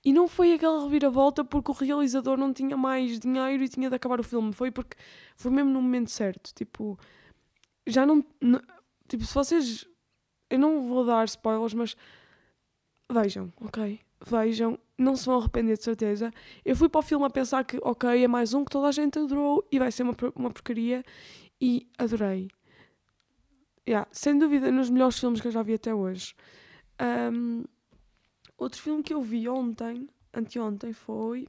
E 0.03 0.11
não 0.11 0.27
foi 0.27 0.53
aquela 0.53 0.83
reviravolta 0.83 1.43
porque 1.43 1.69
o 1.69 1.73
realizador 1.73 2.35
não 2.35 2.51
tinha 2.51 2.75
mais 2.75 3.19
dinheiro 3.19 3.63
e 3.63 3.69
tinha 3.69 3.87
de 3.87 3.95
acabar 3.95 4.19
o 4.19 4.23
filme. 4.23 4.51
Foi 4.51 4.71
porque 4.71 4.97
foi 5.35 5.51
mesmo 5.51 5.69
no 5.69 5.81
momento 5.81 6.09
certo. 6.09 6.51
Tipo, 6.55 6.97
já 7.85 8.03
não. 8.03 8.25
tipo, 9.07 9.23
se 9.23 9.33
vocês 9.33 9.85
eu 10.51 10.59
não 10.59 10.85
vou 10.85 11.05
dar 11.05 11.23
spoilers, 11.25 11.73
mas 11.73 11.95
vejam, 13.09 13.51
ok? 13.61 13.99
Vejam, 14.23 14.77
não 14.97 15.15
se 15.15 15.25
vão 15.25 15.39
arrepender 15.39 15.77
de 15.77 15.83
certeza. 15.83 16.31
Eu 16.65 16.75
fui 16.75 16.89
para 16.89 16.99
o 16.99 17.01
filme 17.01 17.25
a 17.25 17.29
pensar 17.29 17.63
que, 17.63 17.79
ok, 17.81 18.23
é 18.23 18.27
mais 18.27 18.53
um 18.53 18.65
que 18.65 18.71
toda 18.71 18.87
a 18.87 18.91
gente 18.91 19.17
adorou 19.17 19.65
e 19.71 19.79
vai 19.79 19.91
ser 19.91 20.03
uma, 20.03 20.15
uma 20.35 20.51
porcaria 20.51 21.03
e 21.61 21.87
adorei. 21.97 22.49
Yeah, 23.87 24.07
sem 24.11 24.37
dúvida, 24.37 24.71
nos 24.71 24.89
melhores 24.89 25.19
filmes 25.19 25.39
que 25.39 25.47
eu 25.47 25.51
já 25.51 25.61
vi 25.61 25.75
até 25.75 25.93
hoje. 25.93 26.33
Um, 27.33 27.63
outro 28.57 28.81
filme 28.81 29.03
que 29.03 29.13
eu 29.13 29.21
vi 29.21 29.47
ontem, 29.47 30.09
anteontem, 30.33 30.91
foi. 30.91 31.47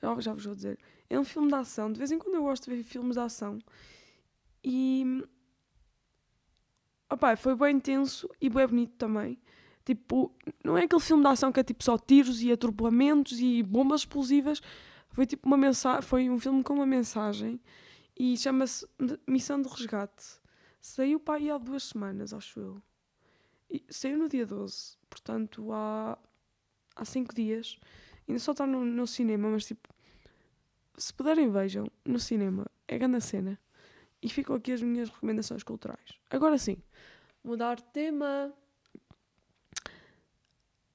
Já, 0.00 0.18
já 0.20 0.32
vos 0.32 0.44
vou 0.44 0.54
dizer. 0.54 0.78
É 1.10 1.18
um 1.18 1.24
filme 1.24 1.48
de 1.48 1.54
ação. 1.54 1.92
De 1.92 1.98
vez 1.98 2.10
em 2.10 2.18
quando 2.18 2.36
eu 2.36 2.42
gosto 2.42 2.64
de 2.64 2.76
ver 2.76 2.82
filmes 2.82 3.14
de 3.14 3.20
ação. 3.20 3.58
E 4.64 5.22
Opa, 7.12 7.36
foi 7.36 7.54
bem 7.54 7.76
intenso 7.76 8.26
e 8.40 8.48
bem 8.48 8.66
bonito 8.66 8.94
também. 8.96 9.38
Tipo, 9.84 10.32
não 10.64 10.78
é 10.78 10.84
aquele 10.84 11.02
filme 11.02 11.22
de 11.22 11.28
ação 11.28 11.52
que 11.52 11.60
é 11.60 11.62
tipo 11.62 11.84
só 11.84 11.98
tiros 11.98 12.42
e 12.42 12.50
atropelamentos 12.50 13.38
e 13.38 13.62
bombas 13.62 14.00
explosivas. 14.00 14.62
Foi 15.10 15.26
tipo 15.26 15.46
uma 15.46 15.58
mensagem, 15.58 16.00
foi 16.00 16.30
um 16.30 16.38
filme 16.38 16.62
com 16.62 16.72
uma 16.72 16.86
mensagem 16.86 17.60
e 18.18 18.36
chama-se 18.36 18.86
Missão 19.26 19.60
de 19.60 19.68
Resgate. 19.68 20.40
Saiu 20.80 21.20
para 21.20 21.38
aí 21.38 21.50
há 21.50 21.58
duas 21.58 21.84
semanas, 21.84 22.32
acho 22.32 22.60
eu. 22.60 22.82
E 23.70 23.84
saiu 23.88 24.18
no 24.18 24.28
dia 24.28 24.44
12, 24.44 24.96
portanto 25.08 25.72
há, 25.72 26.18
há 26.94 27.04
cinco 27.04 27.34
dias. 27.34 27.78
Ainda 28.28 28.38
só 28.38 28.52
está 28.52 28.66
no, 28.66 28.84
no 28.84 29.06
cinema, 29.06 29.48
mas 29.48 29.66
tipo, 29.66 29.88
se 30.96 31.12
puderem 31.12 31.50
vejam, 31.50 31.86
no 32.04 32.18
cinema. 32.18 32.66
É 32.86 32.98
grande 32.98 33.16
a 33.16 33.20
cena. 33.20 33.58
E 34.20 34.28
ficam 34.28 34.54
aqui 34.54 34.72
as 34.72 34.82
minhas 34.82 35.08
recomendações 35.08 35.62
culturais. 35.62 36.18
Agora 36.30 36.58
sim, 36.58 36.76
mudar 37.42 37.76
de 37.76 37.84
tema. 37.84 38.52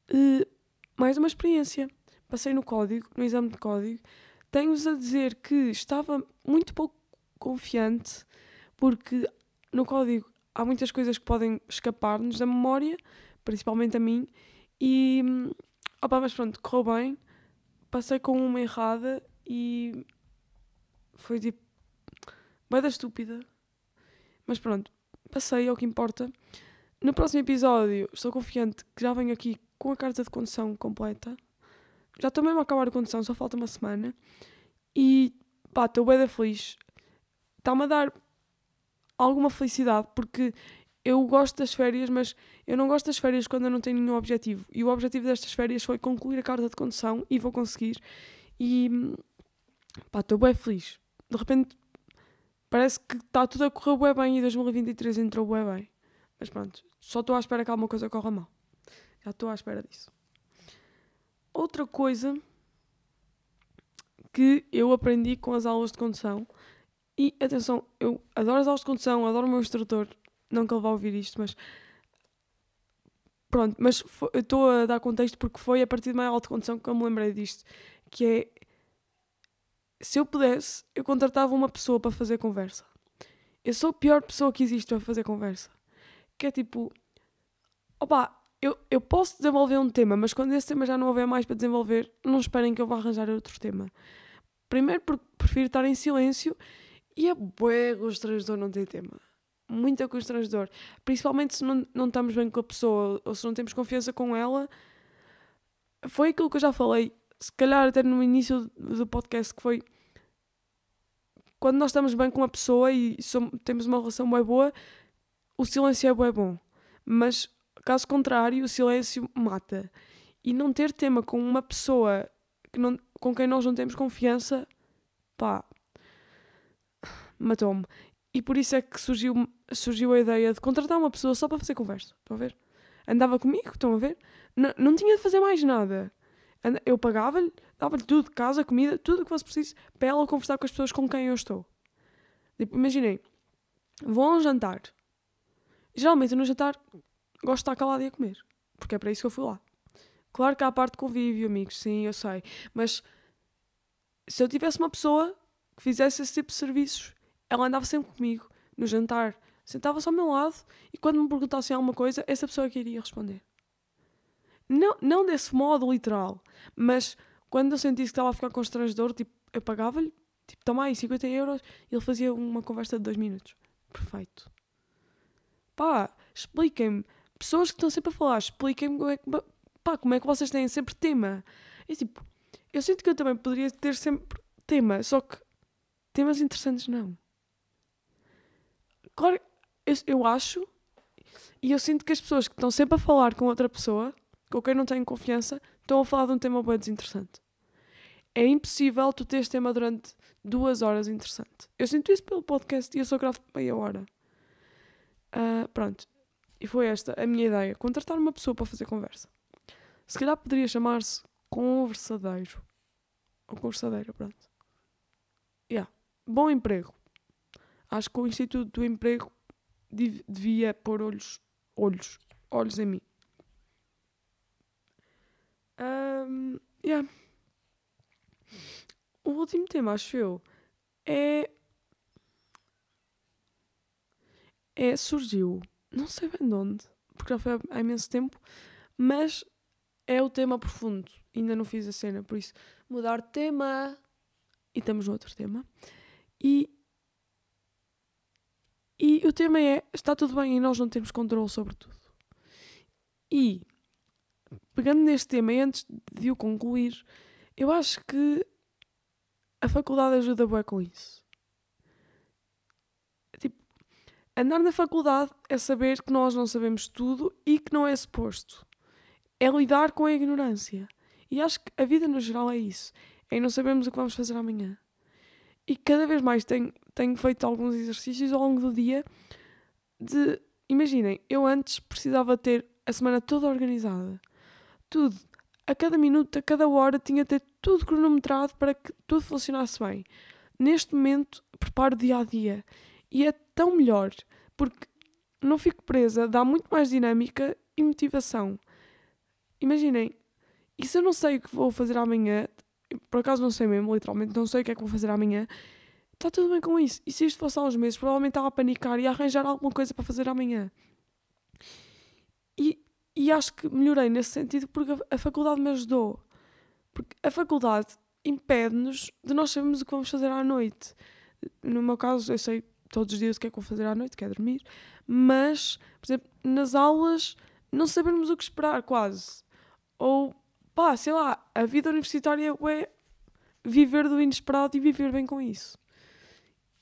Uh, 0.10 0.46
mais 0.96 1.18
uma 1.18 1.28
experiência. 1.28 1.90
Passei 2.28 2.54
no 2.54 2.64
código, 2.64 3.10
no 3.16 3.24
exame 3.24 3.50
de 3.50 3.58
código. 3.58 4.02
Tenho-vos 4.52 4.88
a 4.88 4.94
dizer 4.94 5.36
que 5.36 5.56
estava 5.70 6.24
muito 6.46 6.74
pouco 6.74 6.96
confiante, 7.38 8.26
porque 8.76 9.28
no 9.72 9.86
código 9.86 10.30
há 10.54 10.66
muitas 10.66 10.92
coisas 10.92 11.18
que 11.18 11.26
podem 11.26 11.62
escapar-nos 11.70 12.40
da 12.40 12.46
memória, 12.46 12.98
principalmente 13.44 13.98
a 13.98 14.00
mim, 14.00 14.28
e 14.80 15.24
opa, 16.02 16.20
mas 16.20 16.34
pronto, 16.34 16.60
correu 16.62 16.96
bem. 16.96 17.18
Passei 17.90 18.20
com 18.20 18.38
uma 18.46 18.60
errada 18.60 19.24
e 19.46 20.06
foi 21.16 21.40
tipo. 21.40 21.62
Vai 22.70 22.82
da 22.82 22.88
estúpida. 22.88 23.40
Mas 24.46 24.60
pronto, 24.60 24.92
passei, 25.32 25.68
é 25.68 25.72
o 25.72 25.76
que 25.76 25.86
importa. 25.86 26.32
No 27.02 27.14
próximo 27.14 27.42
episódio, 27.42 28.10
estou 28.12 28.32
confiante 28.32 28.84
que 28.96 29.02
já 29.02 29.14
venho 29.14 29.32
aqui 29.32 29.58
com 29.78 29.92
a 29.92 29.96
carta 29.96 30.24
de 30.24 30.30
condução 30.30 30.76
completa. 30.76 31.36
Já 32.20 32.30
estou 32.30 32.44
mesmo 32.44 32.60
a 32.60 32.64
acabar 32.64 32.88
a 32.88 32.92
condução, 32.92 33.22
só 33.24 33.34
falta 33.34 33.56
uma 33.56 33.68
semana. 33.68 34.14
E 34.96 35.34
pá, 35.74 35.86
estou 35.86 36.06
bem 36.06 36.28
feliz. 36.28 36.78
Está-me 37.58 37.84
a 37.84 37.88
dar 37.88 38.14
alguma 39.18 39.50
felicidade, 39.50 40.08
porque 40.16 40.54
eu 41.04 41.26
gosto 41.26 41.58
das 41.58 41.74
férias, 41.74 42.10
mas 42.10 42.36
eu 42.66 42.76
não 42.76 42.88
gosto 42.88 43.06
das 43.06 43.18
férias 43.18 43.48
quando 43.48 43.64
eu 43.64 43.70
não 43.70 43.80
tenho 43.80 43.98
nenhum 43.98 44.16
objetivo. 44.16 44.66
E 44.74 44.84
o 44.84 44.90
objetivo 44.90 45.26
destas 45.26 45.54
férias 45.54 45.84
foi 45.84 45.98
concluir 45.98 46.38
a 46.38 46.44
carta 46.44 46.70
de 46.70 46.76
condução 46.76 47.26
e 47.30 47.40
vou 47.40 47.52
conseguir. 47.52 47.98
E 48.60 48.90
pá, 50.12 50.20
estou 50.20 50.38
bem 50.38 50.54
feliz. 50.54 51.00
De 51.30 51.38
repente 51.38 51.78
parece 52.70 53.00
que 53.00 53.16
está 53.18 53.48
tudo 53.48 53.66
a 53.66 53.72
correr 53.72 54.14
bem 54.14 54.38
e 54.38 54.42
2023 54.42 55.18
entrou 55.18 55.46
bem. 55.46 55.90
Mas 56.40 56.50
pronto, 56.50 56.84
só 57.00 57.22
estou 57.22 57.36
à 57.36 57.40
espera 57.40 57.64
que 57.64 57.72
alguma 57.72 57.88
coisa 57.88 58.10
corra 58.10 58.30
mal. 58.30 58.48
Já 59.24 59.32
estou 59.32 59.50
à 59.50 59.54
espera 59.54 59.82
disso. 59.82 60.12
Outra 61.54 61.88
coisa 61.88 62.36
que 64.32 64.66
eu 64.72 64.92
aprendi 64.92 65.36
com 65.36 65.54
as 65.54 65.66
aulas 65.66 65.92
de 65.92 65.98
condução, 65.98 66.46
e 67.18 67.36
atenção, 67.40 67.84
eu 68.00 68.22
adoro 68.36 68.60
as 68.60 68.68
aulas 68.68 68.82
de 68.82 68.86
condução, 68.86 69.26
adoro 69.26 69.48
o 69.48 69.50
meu 69.50 69.60
instrutor, 69.60 70.08
não 70.52 70.68
que 70.68 70.74
ele 70.74 70.82
vá 70.82 70.92
ouvir 70.92 71.14
isto, 71.16 71.40
mas 71.40 71.56
pronto, 73.50 73.76
mas 73.80 74.04
estou 74.34 74.70
a 74.70 74.86
dar 74.86 75.00
contexto 75.00 75.38
porque 75.38 75.60
foi 75.60 75.82
a 75.82 75.88
partir 75.88 76.12
de 76.12 76.14
uma 76.14 76.26
aula 76.26 76.42
de 76.42 76.48
condução 76.48 76.78
que 76.78 76.90
eu 76.90 76.96
me 76.96 77.04
lembrei 77.04 77.34
disto, 77.34 77.64
que 78.12 78.26
é 78.26 78.48
se 80.00 80.20
eu 80.20 80.26
pudesse, 80.26 80.84
eu 80.94 81.04
contratava 81.04 81.54
uma 81.54 81.70
pessoa 81.70 82.00
para 82.00 82.12
fazer 82.12 82.38
conversa. 82.38 82.86
Eu 83.64 83.74
sou 83.74 83.90
a 83.90 83.94
pior 83.94 84.22
pessoa 84.22 84.52
que 84.52 84.64
existe 84.64 84.88
para 84.88 85.00
fazer 85.00 85.24
conversa. 85.24 85.70
Que 86.38 86.48
é 86.48 86.52
tipo, 86.52 86.92
opa, 88.00 88.32
eu, 88.62 88.78
eu 88.90 89.02
posso 89.02 89.38
desenvolver 89.38 89.78
um 89.78 89.90
tema, 89.90 90.16
mas 90.16 90.34
quando 90.34 90.54
esse 90.54 90.68
tema 90.68 90.86
já 90.86 90.98
não 90.98 91.08
houver 91.08 91.28
mais 91.28 91.46
para 91.46 91.56
desenvolver, 91.56 92.12
não 92.24 92.40
esperem 92.40 92.74
que 92.74 92.82
eu 92.82 92.88
vá 92.88 92.98
arranjar 92.98 93.30
outro 93.30 93.60
tema. 93.60 93.92
Primeiro 94.70 95.02
porque 95.02 95.26
prefiro 95.38 95.66
estar 95.66 95.86
em 95.86 95.96
silêncio 95.96 96.56
e 97.18 97.28
é 97.28 97.34
bué 97.36 97.96
constrangedor 97.96 98.56
não 98.56 98.70
ter 98.70 98.88
tema. 98.88 99.20
Muito 99.68 100.08
constrangedor. 100.08 100.70
Principalmente 101.04 101.56
se 101.56 101.64
não, 101.64 101.86
não 101.94 102.08
estamos 102.08 102.34
bem 102.34 102.50
com 102.50 102.60
a 102.60 102.64
pessoa 102.64 103.22
ou 103.26 103.36
se 103.36 103.46
não 103.46 103.54
temos 103.54 103.74
confiança 103.74 104.14
com 104.14 104.36
ela. 104.36 104.70
Foi 106.08 106.30
aquilo 106.30 106.50
que 106.50 106.56
eu 106.56 106.62
já 106.62 106.72
falei 106.72 107.12
se 107.40 107.52
calhar 107.52 107.88
até 107.88 108.02
no 108.02 108.24
início 108.24 108.70
do 108.78 109.06
podcast, 109.06 109.54
que 109.54 109.62
foi 109.62 109.82
quando 111.60 111.78
nós 111.78 111.90
estamos 111.90 112.14
bem 112.14 112.30
com 112.30 112.42
uma 112.42 112.50
pessoa 112.50 112.92
e 112.92 113.22
somos, 113.22 113.52
temos 113.64 113.86
uma 113.86 113.98
relação 113.98 114.30
bem 114.30 114.44
boa, 114.44 114.72
o 115.58 115.66
silêncio 115.66 116.10
é 116.10 116.14
bem 116.14 116.32
bom. 116.32 116.58
Mas, 117.06 117.50
caso 117.84 118.08
contrário, 118.08 118.64
o 118.64 118.68
silêncio 118.68 119.30
mata. 119.34 119.92
E 120.44 120.54
não 120.54 120.72
ter 120.72 120.92
tema 120.92 121.24
com 121.24 121.40
uma 121.40 121.62
pessoa 121.62 122.30
que 122.72 122.80
não, 122.80 122.98
com 123.20 123.34
quem 123.34 123.48
nós 123.48 123.66
não 123.66 123.74
temos 123.74 123.96
confiança, 123.96 124.68
pá, 125.36 125.64
matou-me. 127.40 127.86
E 128.34 128.42
por 128.42 128.58
isso 128.58 128.76
é 128.76 128.82
que 128.82 129.00
surgiu, 129.00 129.48
surgiu 129.72 130.14
a 130.14 130.20
ideia 130.20 130.54
de 130.54 130.62
contratar 130.62 130.98
uma 130.98 131.10
pessoa 131.10 131.34
só 131.34 131.48
para 131.48 131.58
fazer 131.58 131.76
conversa. 131.76 132.14
Estão 132.20 132.36
a 132.36 132.40
ver? 132.40 132.56
Andava 133.08 133.40
comigo, 133.40 133.70
estão 133.70 133.94
a 133.94 133.98
ver? 133.98 134.18
N 134.56 134.74
não 134.78 134.96
tinha 134.96 135.16
de 135.16 135.22
fazer 135.22 135.40
mais 135.40 135.64
nada. 135.64 136.12
Eu 136.86 136.98
pagava-lhe, 136.98 137.54
dava-lhe 137.80 138.04
tudo, 138.04 138.30
casa, 138.32 138.64
comida, 138.64 138.98
tudo 138.98 139.22
o 139.22 139.24
que 139.24 139.30
fosse 139.30 139.44
preciso 139.44 139.76
para 139.98 140.10
ela 140.10 140.28
conversar 140.28 140.58
com 140.58 140.66
as 140.66 140.72
pessoas 140.72 140.92
com 140.92 141.08
quem 141.08 141.28
eu 141.28 141.34
estou. 141.34 141.66
Tipo, 142.58 142.76
imaginei, 142.76 143.22
vou 144.04 144.26
a 144.26 144.36
um 144.36 144.42
jantar. 144.42 144.82
Geralmente 145.96 146.36
no 146.36 146.44
jantar 146.44 146.76
gosto 147.44 147.58
de 147.58 147.62
estar 147.62 147.76
calado 147.76 148.04
e 148.04 148.08
a 148.08 148.12
comer, 148.12 148.38
porque 148.78 148.96
é 148.96 149.00
para 149.00 149.12
isso 149.12 149.22
que 149.22 149.28
eu 149.28 149.32
fui 149.32 149.46
lá. 149.46 149.60
Claro 150.34 150.56
que 150.56 150.64
há 150.64 150.68
a 150.68 150.72
parte 150.72 150.94
de 150.94 150.98
convívio, 150.98 151.48
amigos, 151.48 151.78
sim, 151.78 152.06
eu 152.06 152.14
sei. 152.14 152.44
Mas 152.74 153.02
se 154.28 154.44
eu 154.44 154.48
tivesse 154.48 154.78
uma 154.80 154.90
pessoa 154.90 155.36
que 155.76 155.84
fizesse 155.84 156.22
esse 156.22 156.34
tipo 156.34 156.50
de 156.50 156.56
serviços, 156.56 157.14
ela 157.50 157.68
andava 157.68 157.86
sempre 157.86 158.12
comigo 158.12 158.50
no 158.78 158.86
jantar, 158.86 159.36
sentava-se 159.66 160.08
ao 160.08 160.14
meu 160.14 160.28
lado 160.28 160.56
e 160.94 160.98
quando 160.98 161.22
me 161.22 161.30
perguntassem 161.30 161.76
alguma 161.76 161.94
coisa, 161.94 162.24
essa 162.28 162.48
pessoa 162.48 162.70
que 162.70 162.80
iria 162.80 163.00
responder. 163.00 163.42
Não, 164.70 164.98
não 165.02 165.26
desse 165.26 165.56
modo 165.56 165.92
literal, 165.92 166.42
mas 166.76 167.18
quando 167.50 167.72
eu 167.72 167.78
sentisse 167.78 168.12
que 168.12 168.12
estava 168.12 168.30
a 168.30 168.34
ficar 168.34 168.50
constrangedor, 168.50 169.14
tipo, 169.14 169.32
eu 169.54 169.62
pagava-lhe, 169.62 170.14
tipo, 170.46 170.64
toma 170.66 170.86
aí 170.86 170.96
50 170.96 171.28
euros, 171.28 171.62
e 171.90 171.96
ele 171.96 172.02
fazia 172.02 172.34
uma 172.34 172.62
conversa 172.62 172.98
de 172.98 173.04
dois 173.04 173.18
minutos. 173.18 173.56
Perfeito. 173.92 174.52
Pá, 175.76 176.10
expliquem-me. 176.34 177.06
Pessoas 177.40 177.72
que 177.72 177.78
estão 177.78 177.90
sempre 177.90 178.10
a 178.10 178.14
falar, 178.14 178.40
expliquem-me 178.40 178.98
como 178.98 179.10
é 179.10 179.18
que, 179.18 179.30
pá, 179.84 179.98
como 179.98 180.14
é 180.14 180.20
que 180.20 180.26
vocês 180.26 180.50
têm 180.50 180.68
sempre 180.68 180.94
tema. 180.96 181.44
É 181.88 181.96
tipo, 181.96 182.26
eu 182.74 182.82
sinto 182.82 183.04
que 183.04 183.10
eu 183.10 183.16
também 183.16 183.36
poderia 183.36 183.72
ter 183.72 183.96
sempre 183.96 184.42
tema, 184.66 185.02
só 185.02 185.22
que 185.22 185.38
temas 186.12 186.42
interessantes 186.42 186.88
não. 186.88 187.18
Claro, 189.18 189.38
eu, 189.86 189.96
eu 190.06 190.26
acho 190.26 190.66
e 191.62 191.74
eu 191.74 191.80
sinto 191.80 192.06
que 192.06 192.14
as 192.14 192.22
pessoas 192.22 192.48
que 192.48 192.54
estão 192.54 192.72
sempre 192.72 192.96
a 192.96 193.00
falar 193.00 193.36
com 193.36 193.46
outra 193.46 193.68
pessoa 193.68 194.14
com 194.50 194.62
quem 194.62 194.74
não 194.74 194.86
tenho 194.86 195.04
confiança, 195.04 195.62
estão 195.82 196.00
a 196.00 196.06
falar 196.06 196.28
de 196.28 196.32
um 196.34 196.40
tema 196.40 196.64
bem 196.64 196.78
desinteressante. 196.78 197.42
É 198.34 198.46
impossível 198.46 199.12
tu 199.12 199.26
teres 199.26 199.50
tema 199.50 199.74
durante 199.74 200.16
duas 200.44 200.82
horas 200.82 201.08
interessante. 201.08 201.68
Eu 201.78 201.88
sinto 201.88 202.12
isso 202.12 202.24
pelo 202.24 202.42
podcast 202.42 202.96
e 202.96 203.00
eu 203.02 203.06
só 203.06 203.18
gravo 203.18 203.40
meia 203.56 203.76
hora. 203.76 204.06
Uh, 205.36 205.68
pronto. 205.70 206.08
E 206.60 206.68
foi 206.68 206.88
esta 206.88 207.14
a 207.22 207.26
minha 207.26 207.48
ideia. 207.48 207.76
Contratar 207.76 208.18
uma 208.18 208.32
pessoa 208.32 208.56
para 208.56 208.66
fazer 208.66 208.86
conversa. 208.86 209.28
Se 210.06 210.18
calhar 210.18 210.38
poderia 210.38 210.68
chamar-se 210.68 211.22
conversadeiro. 211.50 212.62
Ou 213.48 213.58
conversadeira, 213.58 214.14
pronto. 214.14 214.36
Yeah. 215.70 215.92
Bom 216.26 216.50
emprego. 216.50 216.94
Acho 217.90 218.10
que 218.10 218.20
o 218.20 218.28
Instituto 218.28 218.70
do 218.72 218.86
Emprego 218.86 219.32
devia 219.90 220.74
pôr 220.74 221.02
olhos, 221.02 221.40
olhos, 221.76 222.20
olhos 222.52 222.78
em 222.80 222.86
mim. 222.86 223.02
Um, 225.80 226.60
yeah. 226.84 227.08
O 229.24 229.32
último 229.32 229.66
tema, 229.66 229.94
acho 229.94 230.18
eu, 230.18 230.42
é. 231.06 231.50
É. 234.76 234.96
Surgiu. 234.98 235.62
Não 235.92 236.08
sei 236.08 236.30
bem 236.30 236.48
de 236.48 236.54
onde, 236.54 236.86
porque 237.16 237.34
já 237.34 237.40
foi 237.40 237.54
há 237.70 237.80
imenso 237.80 238.10
tempo, 238.10 238.40
mas 238.98 239.44
é 240.06 240.22
o 240.22 240.30
tema 240.30 240.60
profundo. 240.60 241.12
Ainda 241.36 241.56
não 241.56 241.66
fiz 241.66 241.88
a 241.88 241.92
cena, 241.92 242.24
por 242.24 242.38
isso, 242.38 242.54
mudar 242.90 243.22
de 243.22 243.30
tema. 243.30 243.98
E 244.74 244.80
estamos 244.80 245.08
no 245.08 245.14
outro 245.14 245.34
tema. 245.36 245.66
E. 246.42 246.70
E 249.00 249.26
o 249.28 249.34
tema 249.34 249.60
é: 249.60 249.84
está 249.94 250.16
tudo 250.16 250.36
bem 250.36 250.58
e 250.58 250.60
nós 250.60 250.80
não 250.80 250.90
temos 250.90 251.12
controle 251.12 251.50
sobre 251.50 251.76
tudo. 251.76 251.96
E 253.32 253.62
pegando 254.74 255.02
neste 255.02 255.28
tema 255.28 255.54
e 255.54 255.60
antes 255.60 255.86
de 256.12 256.32
o 256.32 256.36
concluir, 256.36 257.06
eu 257.56 257.72
acho 257.72 258.04
que 258.06 258.46
a 259.62 259.68
faculdade 259.68 260.16
ajuda 260.16 260.48
bem 260.48 260.64
com 260.64 260.82
isso. 260.82 261.24
Tipo, 263.40 263.56
andar 264.36 264.60
na 264.60 264.72
faculdade 264.72 265.32
é 265.50 265.58
saber 265.58 266.02
que 266.02 266.14
nós 266.14 266.36
não 266.36 266.48
sabemos 266.48 266.88
tudo 266.88 267.36
e 267.46 267.60
que 267.60 267.74
não 267.74 267.86
é 267.86 267.96
suposto. 267.96 268.66
É 269.40 269.50
lidar 269.50 269.92
com 269.92 270.06
a 270.06 270.14
ignorância. 270.14 270.88
E 271.30 271.42
acho 271.42 271.60
que 271.60 271.72
a 271.78 271.86
vida 271.86 272.08
no 272.08 272.20
geral 272.20 272.50
é 272.50 272.58
isso. 272.58 272.94
É 273.30 273.40
não 273.40 273.50
sabemos 273.50 273.88
o 273.88 273.92
que 273.92 273.98
vamos 273.98 274.16
fazer 274.16 274.36
amanhã. 274.36 274.78
E 275.68 275.76
cada 275.76 276.08
vez 276.08 276.22
mais 276.22 276.46
tenho, 276.46 276.74
tenho 276.98 277.16
feito 277.16 277.46
alguns 277.46 277.76
exercícios 277.76 278.34
ao 278.34 278.40
longo 278.40 278.60
do 278.60 278.74
dia 278.74 279.06
de. 280.00 280.42
Imaginem, 280.70 281.22
eu 281.30 281.46
antes 281.46 281.80
precisava 281.80 282.38
ter 282.38 282.66
a 282.86 282.92
semana 282.92 283.22
toda 283.22 283.48
organizada 283.48 284.20
tudo. 284.90 285.16
A 285.66 285.76
cada 285.76 285.98
minuto, 285.98 286.40
a 286.40 286.42
cada 286.42 286.68
hora, 286.68 286.98
tinha 286.98 287.24
de 287.24 287.40
ter 287.40 287.42
tudo 287.62 287.86
cronometrado 287.86 288.56
para 288.56 288.74
que 288.74 288.94
tudo 289.06 289.22
funcionasse 289.22 289.80
bem. 289.80 290.04
Neste 290.58 290.96
momento, 290.96 291.44
preparo 291.60 291.96
dia 291.96 292.20
a 292.20 292.24
dia. 292.24 292.64
E 293.12 293.26
é 293.26 293.32
tão 293.54 293.76
melhor, 293.76 294.12
porque 294.56 294.88
não 295.42 295.58
fico 295.58 295.84
presa, 295.84 296.28
dá 296.28 296.44
muito 296.44 296.68
mais 296.72 296.90
dinâmica 296.90 297.56
e 297.76 297.84
motivação. 297.84 298.58
Imaginem, 299.60 300.16
e 300.78 300.88
se 300.88 300.98
eu 300.98 301.02
não 301.02 301.14
sei 301.14 301.38
o 301.38 301.42
que 301.42 301.54
vou 301.54 301.70
fazer 301.70 301.98
amanhã, 301.98 302.48
por 303.10 303.20
acaso 303.20 303.42
não 303.42 303.52
sei 303.52 303.68
mesmo, 303.68 303.94
literalmente, 303.94 304.36
não 304.36 304.48
sei 304.48 304.62
o 304.62 304.64
que 304.64 304.72
é 304.72 304.76
que 304.76 304.82
vou 304.82 304.90
fazer 304.90 305.10
amanhã, 305.10 305.48
está 306.18 306.32
tudo 306.32 306.50
bem 306.50 306.62
com 306.62 306.80
isso. 306.80 307.02
E 307.06 307.12
se 307.12 307.26
isto 307.26 307.40
fosse 307.40 307.58
há 307.58 307.62
uns 307.62 307.76
meses, 307.76 307.98
provavelmente 307.98 308.32
estava 308.32 308.48
a 308.48 308.52
panicar 308.52 309.00
e 309.00 309.08
a 309.08 309.12
arranjar 309.12 309.46
alguma 309.46 309.72
coisa 309.72 309.94
para 309.94 310.04
fazer 310.04 310.28
amanhã. 310.28 310.72
E, 312.58 312.80
e 313.16 313.32
acho 313.32 313.54
que 313.54 313.70
melhorei 313.70 314.10
nesse 314.10 314.32
sentido 314.32 314.68
porque 314.68 314.92
a, 314.92 314.98
a 315.12 315.18
faculdade 315.18 315.62
me 315.62 315.70
ajudou. 315.70 316.20
Porque 316.94 317.16
a 317.22 317.30
faculdade 317.30 317.96
impede-nos 318.26 319.12
de 319.24 319.34
nós 319.34 319.52
sabermos 319.52 319.82
o 319.82 319.86
que 319.86 319.92
vamos 319.92 320.10
fazer 320.10 320.28
à 320.28 320.44
noite. 320.44 320.96
No 321.62 321.82
meu 321.82 321.96
caso, 321.96 322.34
eu 322.34 322.38
sei 322.38 322.64
todos 322.90 323.14
os 323.14 323.20
dias 323.20 323.38
o 323.38 323.40
que 323.40 323.48
é 323.48 323.50
que 323.50 323.56
vou 323.56 323.64
fazer 323.64 323.86
à 323.86 323.94
noite, 323.94 324.18
que 324.18 324.26
é 324.26 324.30
dormir, 324.30 324.64
mas, 325.06 325.78
por 326.02 326.08
exemplo, 326.08 326.30
nas 326.44 326.74
aulas 326.74 327.36
não 327.72 327.86
sabemos 327.86 328.30
o 328.30 328.38
que 328.38 328.44
esperar, 328.44 328.82
quase. 328.82 329.44
Ou, 330.00 330.34
pá, 330.74 330.96
sei 330.98 331.14
lá, 331.14 331.46
a 331.54 331.66
vida 331.66 331.90
universitária 331.90 332.52
é 332.52 332.90
viver 333.64 334.08
do 334.08 334.22
inesperado 334.22 334.78
e 334.78 334.80
viver 334.80 335.12
bem 335.12 335.26
com 335.26 335.42
isso. 335.42 335.78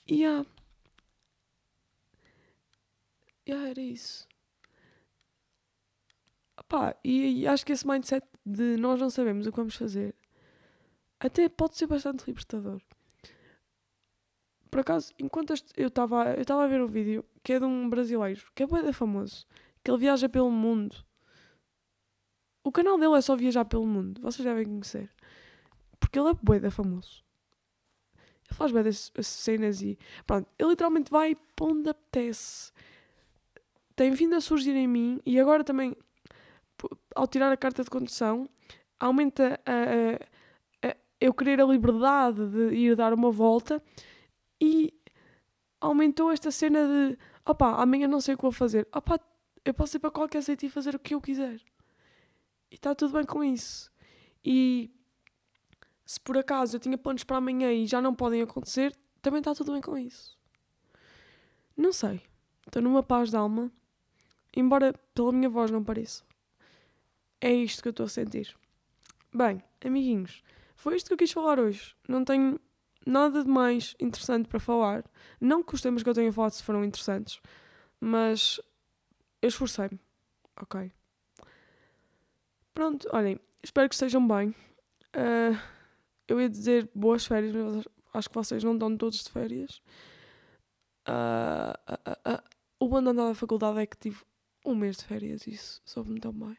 E 0.07 0.15
yeah. 0.21 0.45
yeah, 3.47 3.69
era 3.69 3.81
isso. 3.81 4.27
Pá, 6.67 6.95
e, 7.03 7.41
e 7.41 7.47
acho 7.47 7.65
que 7.65 7.73
esse 7.73 7.87
mindset 7.87 8.25
de 8.45 8.77
nós 8.77 8.99
não 8.99 9.09
sabemos 9.09 9.45
o 9.45 9.51
que 9.51 9.57
vamos 9.57 9.75
fazer 9.75 10.15
até 11.19 11.49
pode 11.49 11.75
ser 11.75 11.87
bastante 11.87 12.25
libertador. 12.27 12.81
Por 14.69 14.79
acaso, 14.81 15.13
enquanto 15.17 15.53
eu 15.75 15.87
estava 15.87 16.35
eu 16.35 16.59
a 16.59 16.67
ver 16.67 16.81
um 16.81 16.87
vídeo 16.87 17.25
que 17.43 17.53
é 17.53 17.59
de 17.59 17.65
um 17.65 17.89
brasileiro, 17.89 18.45
que 18.53 18.63
é 18.63 18.67
bem 18.67 18.93
famoso, 18.93 19.47
que 19.83 19.89
ele 19.89 19.99
viaja 19.99 20.29
pelo 20.29 20.51
mundo. 20.51 20.95
O 22.63 22.71
canal 22.71 22.97
dele 22.99 23.15
é 23.15 23.21
só 23.21 23.35
viajar 23.35 23.65
pelo 23.65 23.87
mundo, 23.87 24.21
vocês 24.21 24.45
devem 24.45 24.65
conhecer. 24.65 25.09
Porque 25.99 26.19
ele 26.19 26.29
é 26.29 26.33
bué 26.33 26.69
famoso. 26.69 27.24
Faz 28.55 28.71
bué 28.71 28.83
das 28.83 29.11
cenas 29.21 29.81
e... 29.81 29.97
Pronto, 30.25 30.47
ele 30.57 30.69
literalmente 30.69 31.11
vai 31.11 31.35
para 31.55 31.65
onde 31.65 31.89
apetece. 31.89 32.71
Tem 33.95 34.11
vindo 34.11 34.35
a 34.35 34.41
surgir 34.41 34.75
em 34.75 34.87
mim 34.87 35.21
e 35.25 35.39
agora 35.39 35.63
também, 35.63 35.95
ao 37.15 37.27
tirar 37.27 37.51
a 37.51 37.57
carta 37.57 37.83
de 37.83 37.89
condução, 37.89 38.49
aumenta 38.99 39.59
a, 39.65 40.87
a, 40.87 40.89
a 40.89 40.95
eu 41.19 41.33
querer 41.33 41.61
a 41.61 41.65
liberdade 41.65 42.47
de 42.47 42.75
ir 42.75 42.95
dar 42.95 43.13
uma 43.13 43.31
volta 43.31 43.81
e 44.59 44.93
aumentou 45.81 46.31
esta 46.31 46.49
cena 46.49 46.87
de 46.87 47.17
opá, 47.45 47.81
amanhã 47.81 48.07
não 48.07 48.21
sei 48.21 48.35
o 48.35 48.37
que 48.37 48.43
vou 48.43 48.51
fazer. 48.51 48.87
Opá, 48.95 49.19
eu 49.63 49.73
posso 49.73 49.97
ir 49.97 49.99
para 49.99 50.11
qualquer 50.11 50.41
sítio 50.41 50.67
e 50.67 50.69
fazer 50.69 50.95
o 50.95 50.99
que 50.99 51.13
eu 51.13 51.21
quiser. 51.21 51.61
E 52.71 52.75
está 52.75 52.95
tudo 52.95 53.13
bem 53.13 53.25
com 53.25 53.43
isso. 53.43 53.91
E 54.43 54.94
se 56.05 56.19
por 56.19 56.37
acaso 56.37 56.75
eu 56.75 56.79
tinha 56.79 56.97
planos 56.97 57.23
para 57.23 57.37
amanhã 57.37 57.71
e 57.71 57.87
já 57.87 58.01
não 58.01 58.13
podem 58.13 58.41
acontecer, 58.41 58.95
também 59.21 59.39
está 59.39 59.55
tudo 59.55 59.71
bem 59.71 59.81
com 59.81 59.97
isso. 59.97 60.37
Não 61.75 61.91
sei. 61.91 62.21
Estou 62.65 62.81
numa 62.81 63.03
paz 63.03 63.29
de 63.29 63.35
alma, 63.35 63.71
embora 64.55 64.93
pela 65.13 65.31
minha 65.31 65.49
voz 65.49 65.69
não 65.71 65.83
pareça. 65.83 66.23
É 67.39 67.51
isto 67.53 67.81
que 67.81 67.87
eu 67.87 67.91
estou 67.91 68.05
a 68.05 68.09
sentir. 68.09 68.55
Bem, 69.33 69.61
amiguinhos, 69.83 70.43
foi 70.75 70.95
isto 70.95 71.07
que 71.07 71.13
eu 71.13 71.17
quis 71.17 71.31
falar 71.31 71.59
hoje. 71.59 71.95
Não 72.07 72.23
tenho 72.23 72.59
nada 73.05 73.43
de 73.43 73.49
mais 73.49 73.95
interessante 73.99 74.47
para 74.47 74.59
falar. 74.59 75.03
Não 75.39 75.63
que 75.63 75.75
os 75.75 75.81
temas 75.81 76.01
que 76.01 76.09
eu 76.09 76.13
tenho 76.13 76.33
falado 76.33 76.51
se 76.51 76.63
foram 76.63 76.83
interessantes, 76.83 77.39
mas 77.99 78.59
eu 79.41 79.49
esforcei-me. 79.49 79.99
Ok. 80.61 80.91
Pronto, 82.73 83.07
olhem, 83.11 83.39
espero 83.63 83.87
que 83.87 83.95
estejam 83.95 84.25
bem. 84.27 84.49
Uh, 85.15 85.57
eu 86.27 86.41
ia 86.41 86.49
dizer 86.49 86.89
boas 86.93 87.25
férias, 87.25 87.55
mas 87.55 87.87
acho 88.13 88.29
que 88.29 88.35
vocês 88.35 88.63
não 88.63 88.73
estão 88.73 88.95
todos 88.97 89.23
de 89.23 89.29
férias. 89.29 89.81
Uh, 91.07 91.73
uh, 91.91 92.43
o 92.79 92.87
bom 92.87 93.01
de 93.01 93.09
andar 93.09 93.27
da 93.27 93.35
faculdade 93.35 93.79
é 93.79 93.85
que 93.85 93.97
tive 93.97 94.19
um 94.65 94.75
mês 94.75 94.97
de 94.97 95.05
férias, 95.05 95.45
isso 95.45 95.81
soube-me 95.85 96.19
tão 96.19 96.33
bem. 96.33 96.57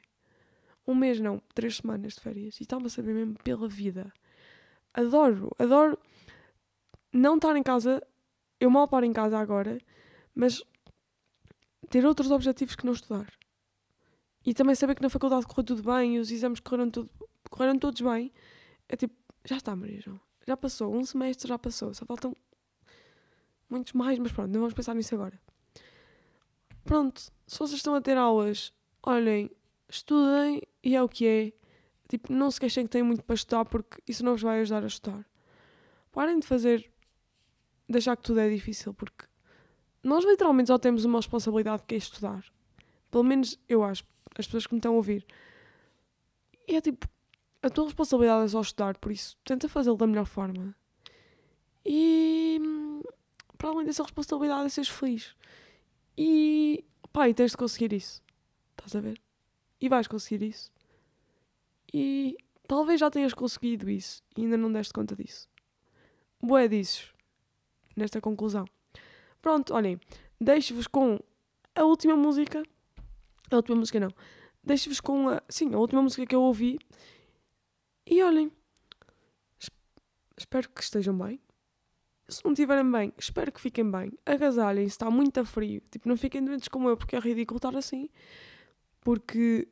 Um 0.87 0.95
mês 0.95 1.19
não, 1.19 1.43
três 1.55 1.79
semanas 1.79 2.15
de 2.15 2.21
férias. 2.21 2.61
E 2.61 2.63
estava 2.63 2.87
a 2.87 2.91
saber 2.91 3.13
mesmo 3.13 3.37
pela 3.43 3.69
vida. 3.69 4.13
Adoro, 4.95 5.51
adoro 5.59 5.99
não 7.13 7.37
estar 7.37 7.57
em 7.57 7.63
casa, 7.63 8.01
eu 8.61 8.71
mal 8.71 8.87
paro 8.87 9.05
em 9.05 9.13
casa 9.13 9.39
agora, 9.39 9.79
mas 10.35 10.63
ter 11.91 12.07
outros 12.07 12.31
objetivos 12.31 12.77
que 12.77 12.87
não 12.87 12.93
estudar. 12.93 13.33
E 14.45 14.55
também 14.55 14.75
saber 14.77 14.95
que 14.95 15.03
na 15.03 15.11
faculdade 15.11 15.47
correu 15.47 15.65
tudo 15.65 15.83
bem 15.83 16.17
e 16.17 16.19
os 16.21 16.31
exames 16.31 16.61
correram, 16.61 16.89
tudo, 16.89 17.11
correram 17.51 17.79
todos 17.79 18.01
bem. 18.01 18.33
É 18.89 18.97
tipo, 18.97 19.15
já 19.47 19.57
está, 19.57 19.75
Maria 19.75 20.01
João. 20.01 20.21
Já 20.47 20.57
passou, 20.57 20.95
um 20.95 21.05
semestre 21.05 21.49
já 21.49 21.59
passou, 21.59 21.95
só 21.95 22.05
faltam 22.05 22.35
muitos 23.69 23.93
mais, 23.93 24.19
mas 24.19 24.33
pronto, 24.33 24.53
não 24.53 24.61
vamos 24.61 24.75
pensar 24.75 24.95
nisso 24.95 25.15
agora. 25.15 25.41
Pronto, 26.85 27.21
se 27.21 27.59
vocês 27.59 27.79
estão 27.79 27.95
a 27.95 28.01
ter 28.01 28.17
aulas, 28.17 28.73
olhem, 29.03 29.51
estudem 29.89 30.63
e 30.83 30.95
é 30.95 31.03
o 31.03 31.09
que 31.09 31.27
é. 31.27 31.53
Tipo, 32.09 32.33
não 32.33 32.51
se 32.51 32.61
queixem 32.61 32.85
que 32.85 32.91
têm 32.91 33.03
muito 33.03 33.25
para 33.25 33.35
estudar 33.35 33.65
porque 33.65 34.01
isso 34.07 34.25
não 34.25 34.33
vos 34.33 34.43
vai 34.43 34.61
ajudar 34.61 34.85
a 34.85 34.87
estudar. 34.87 35.27
Parem 36.13 36.39
de 36.39 36.47
fazer 36.47 36.91
de 37.89 37.99
achar 37.99 38.17
que 38.17 38.23
tudo 38.23 38.41
é 38.41 38.49
difícil, 38.49 38.95
porque 38.95 39.27
nós 40.03 40.25
literalmente 40.25 40.69
só 40.69 40.79
temos 40.79 41.05
uma 41.05 41.19
responsabilidade 41.19 41.83
que 41.87 41.95
é 41.95 41.99
estudar. 41.99 42.45
Pelo 43.11 43.25
menos 43.25 43.59
eu 43.69 43.83
acho, 43.83 44.05
as 44.37 44.47
pessoas 44.47 44.67
que 44.67 44.75
me 44.75 44.79
estão 44.79 44.93
a 44.93 44.97
ouvir. 44.97 45.27
E 46.69 46.77
é 46.77 46.81
tipo, 46.81 47.09
a 47.67 47.71
tua 47.71 47.85
responsabilidade 47.85 48.45
é 48.45 48.49
só 48.49 48.61
estudar, 48.61 48.97
por 48.99 49.11
isso 49.11 49.37
tenta 49.45 49.69
fazê-lo 49.69 49.97
da 49.97 50.07
melhor 50.07 50.27
forma. 50.27 50.75
E 51.85 52.61
para 53.59 53.71
além 53.71 53.85
dessa 53.85 54.03
responsabilidade 54.03 54.67
é 54.67 54.69
seres 54.69 54.89
feliz. 54.89 55.35
E 56.17 56.85
pá, 57.13 57.29
e 57.29 57.35
tens 57.35 57.51
de 57.53 57.57
conseguir 57.57 57.93
isso. 57.93 58.23
Estás 58.71 58.95
a 58.95 59.01
ver? 59.01 59.21
E 59.81 59.89
vais 59.89 60.07
conseguir 60.07 60.45
isso. 60.45 60.71
E 61.93 62.37
talvez 62.69 63.01
já 63.01 63.11
tenhas 63.11 63.35
conseguido 63.35 63.91
isso 63.91 64.23
e 64.37 64.43
ainda 64.43 64.57
não 64.57 64.73
deste 64.73 64.93
conta 64.93 65.17
disso. 65.17 65.49
Boé 66.41 66.69
disso 66.69 67.13
nesta 67.97 68.21
conclusão. 68.21 68.65
Pronto, 69.41 69.75
olhem, 69.75 69.99
deixo-vos 70.41 70.87
com 70.87 71.19
a 71.75 71.85
última 71.85 72.17
música. 72.17 72.63
A 73.51 73.57
última 73.57 73.77
música 73.77 73.99
não. 73.99 74.11
Deixo-vos 74.63 75.01
com 75.01 75.29
a. 75.29 75.43
Sim, 75.49 75.75
a 75.75 75.79
última 75.79 76.03
música 76.03 76.27
que 76.27 76.35
eu 76.35 76.43
ouvi. 76.43 76.79
E 78.07 78.23
olhem. 78.23 78.53
Espero 80.39 80.69
que 80.69 80.83
estejam 80.83 81.17
bem. 81.17 81.41
Se 82.29 82.45
não 82.45 82.53
estiverem 82.53 82.91
bem, 82.91 83.13
espero 83.17 83.53
que 83.53 83.61
fiquem 83.61 83.91
bem. 83.91 84.13
Agasalhem-se, 84.25 84.95
está 84.95 85.11
muito 85.11 85.41
a 85.41 85.45
frio. 85.45 85.81
Tipo, 85.91 86.09
não 86.09 86.17
fiquem 86.17 86.45
doentes 86.45 86.69
como 86.69 86.89
eu, 86.89 86.97
porque 86.97 87.17
é 87.17 87.19
ridículo 87.19 87.59
estar 87.59 87.77
assim. 87.77 88.09
Porque 89.01 89.69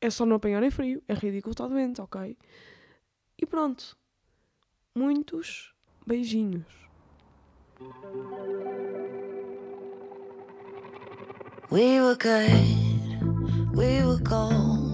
é 0.00 0.10
só 0.10 0.24
não 0.26 0.36
apanharem 0.36 0.70
frio. 0.70 1.02
É 1.08 1.14
ridículo 1.14 1.52
estar 1.52 1.66
doente, 1.66 2.00
ok? 2.00 2.36
E 3.38 3.46
pronto. 3.46 3.96
Muitos 4.94 5.74
beijinhos. 6.06 6.84
We 11.70 12.00
were 12.00 12.14
good, 12.14 13.74
we 13.74 14.04
were 14.04 14.20
gold, 14.20 14.93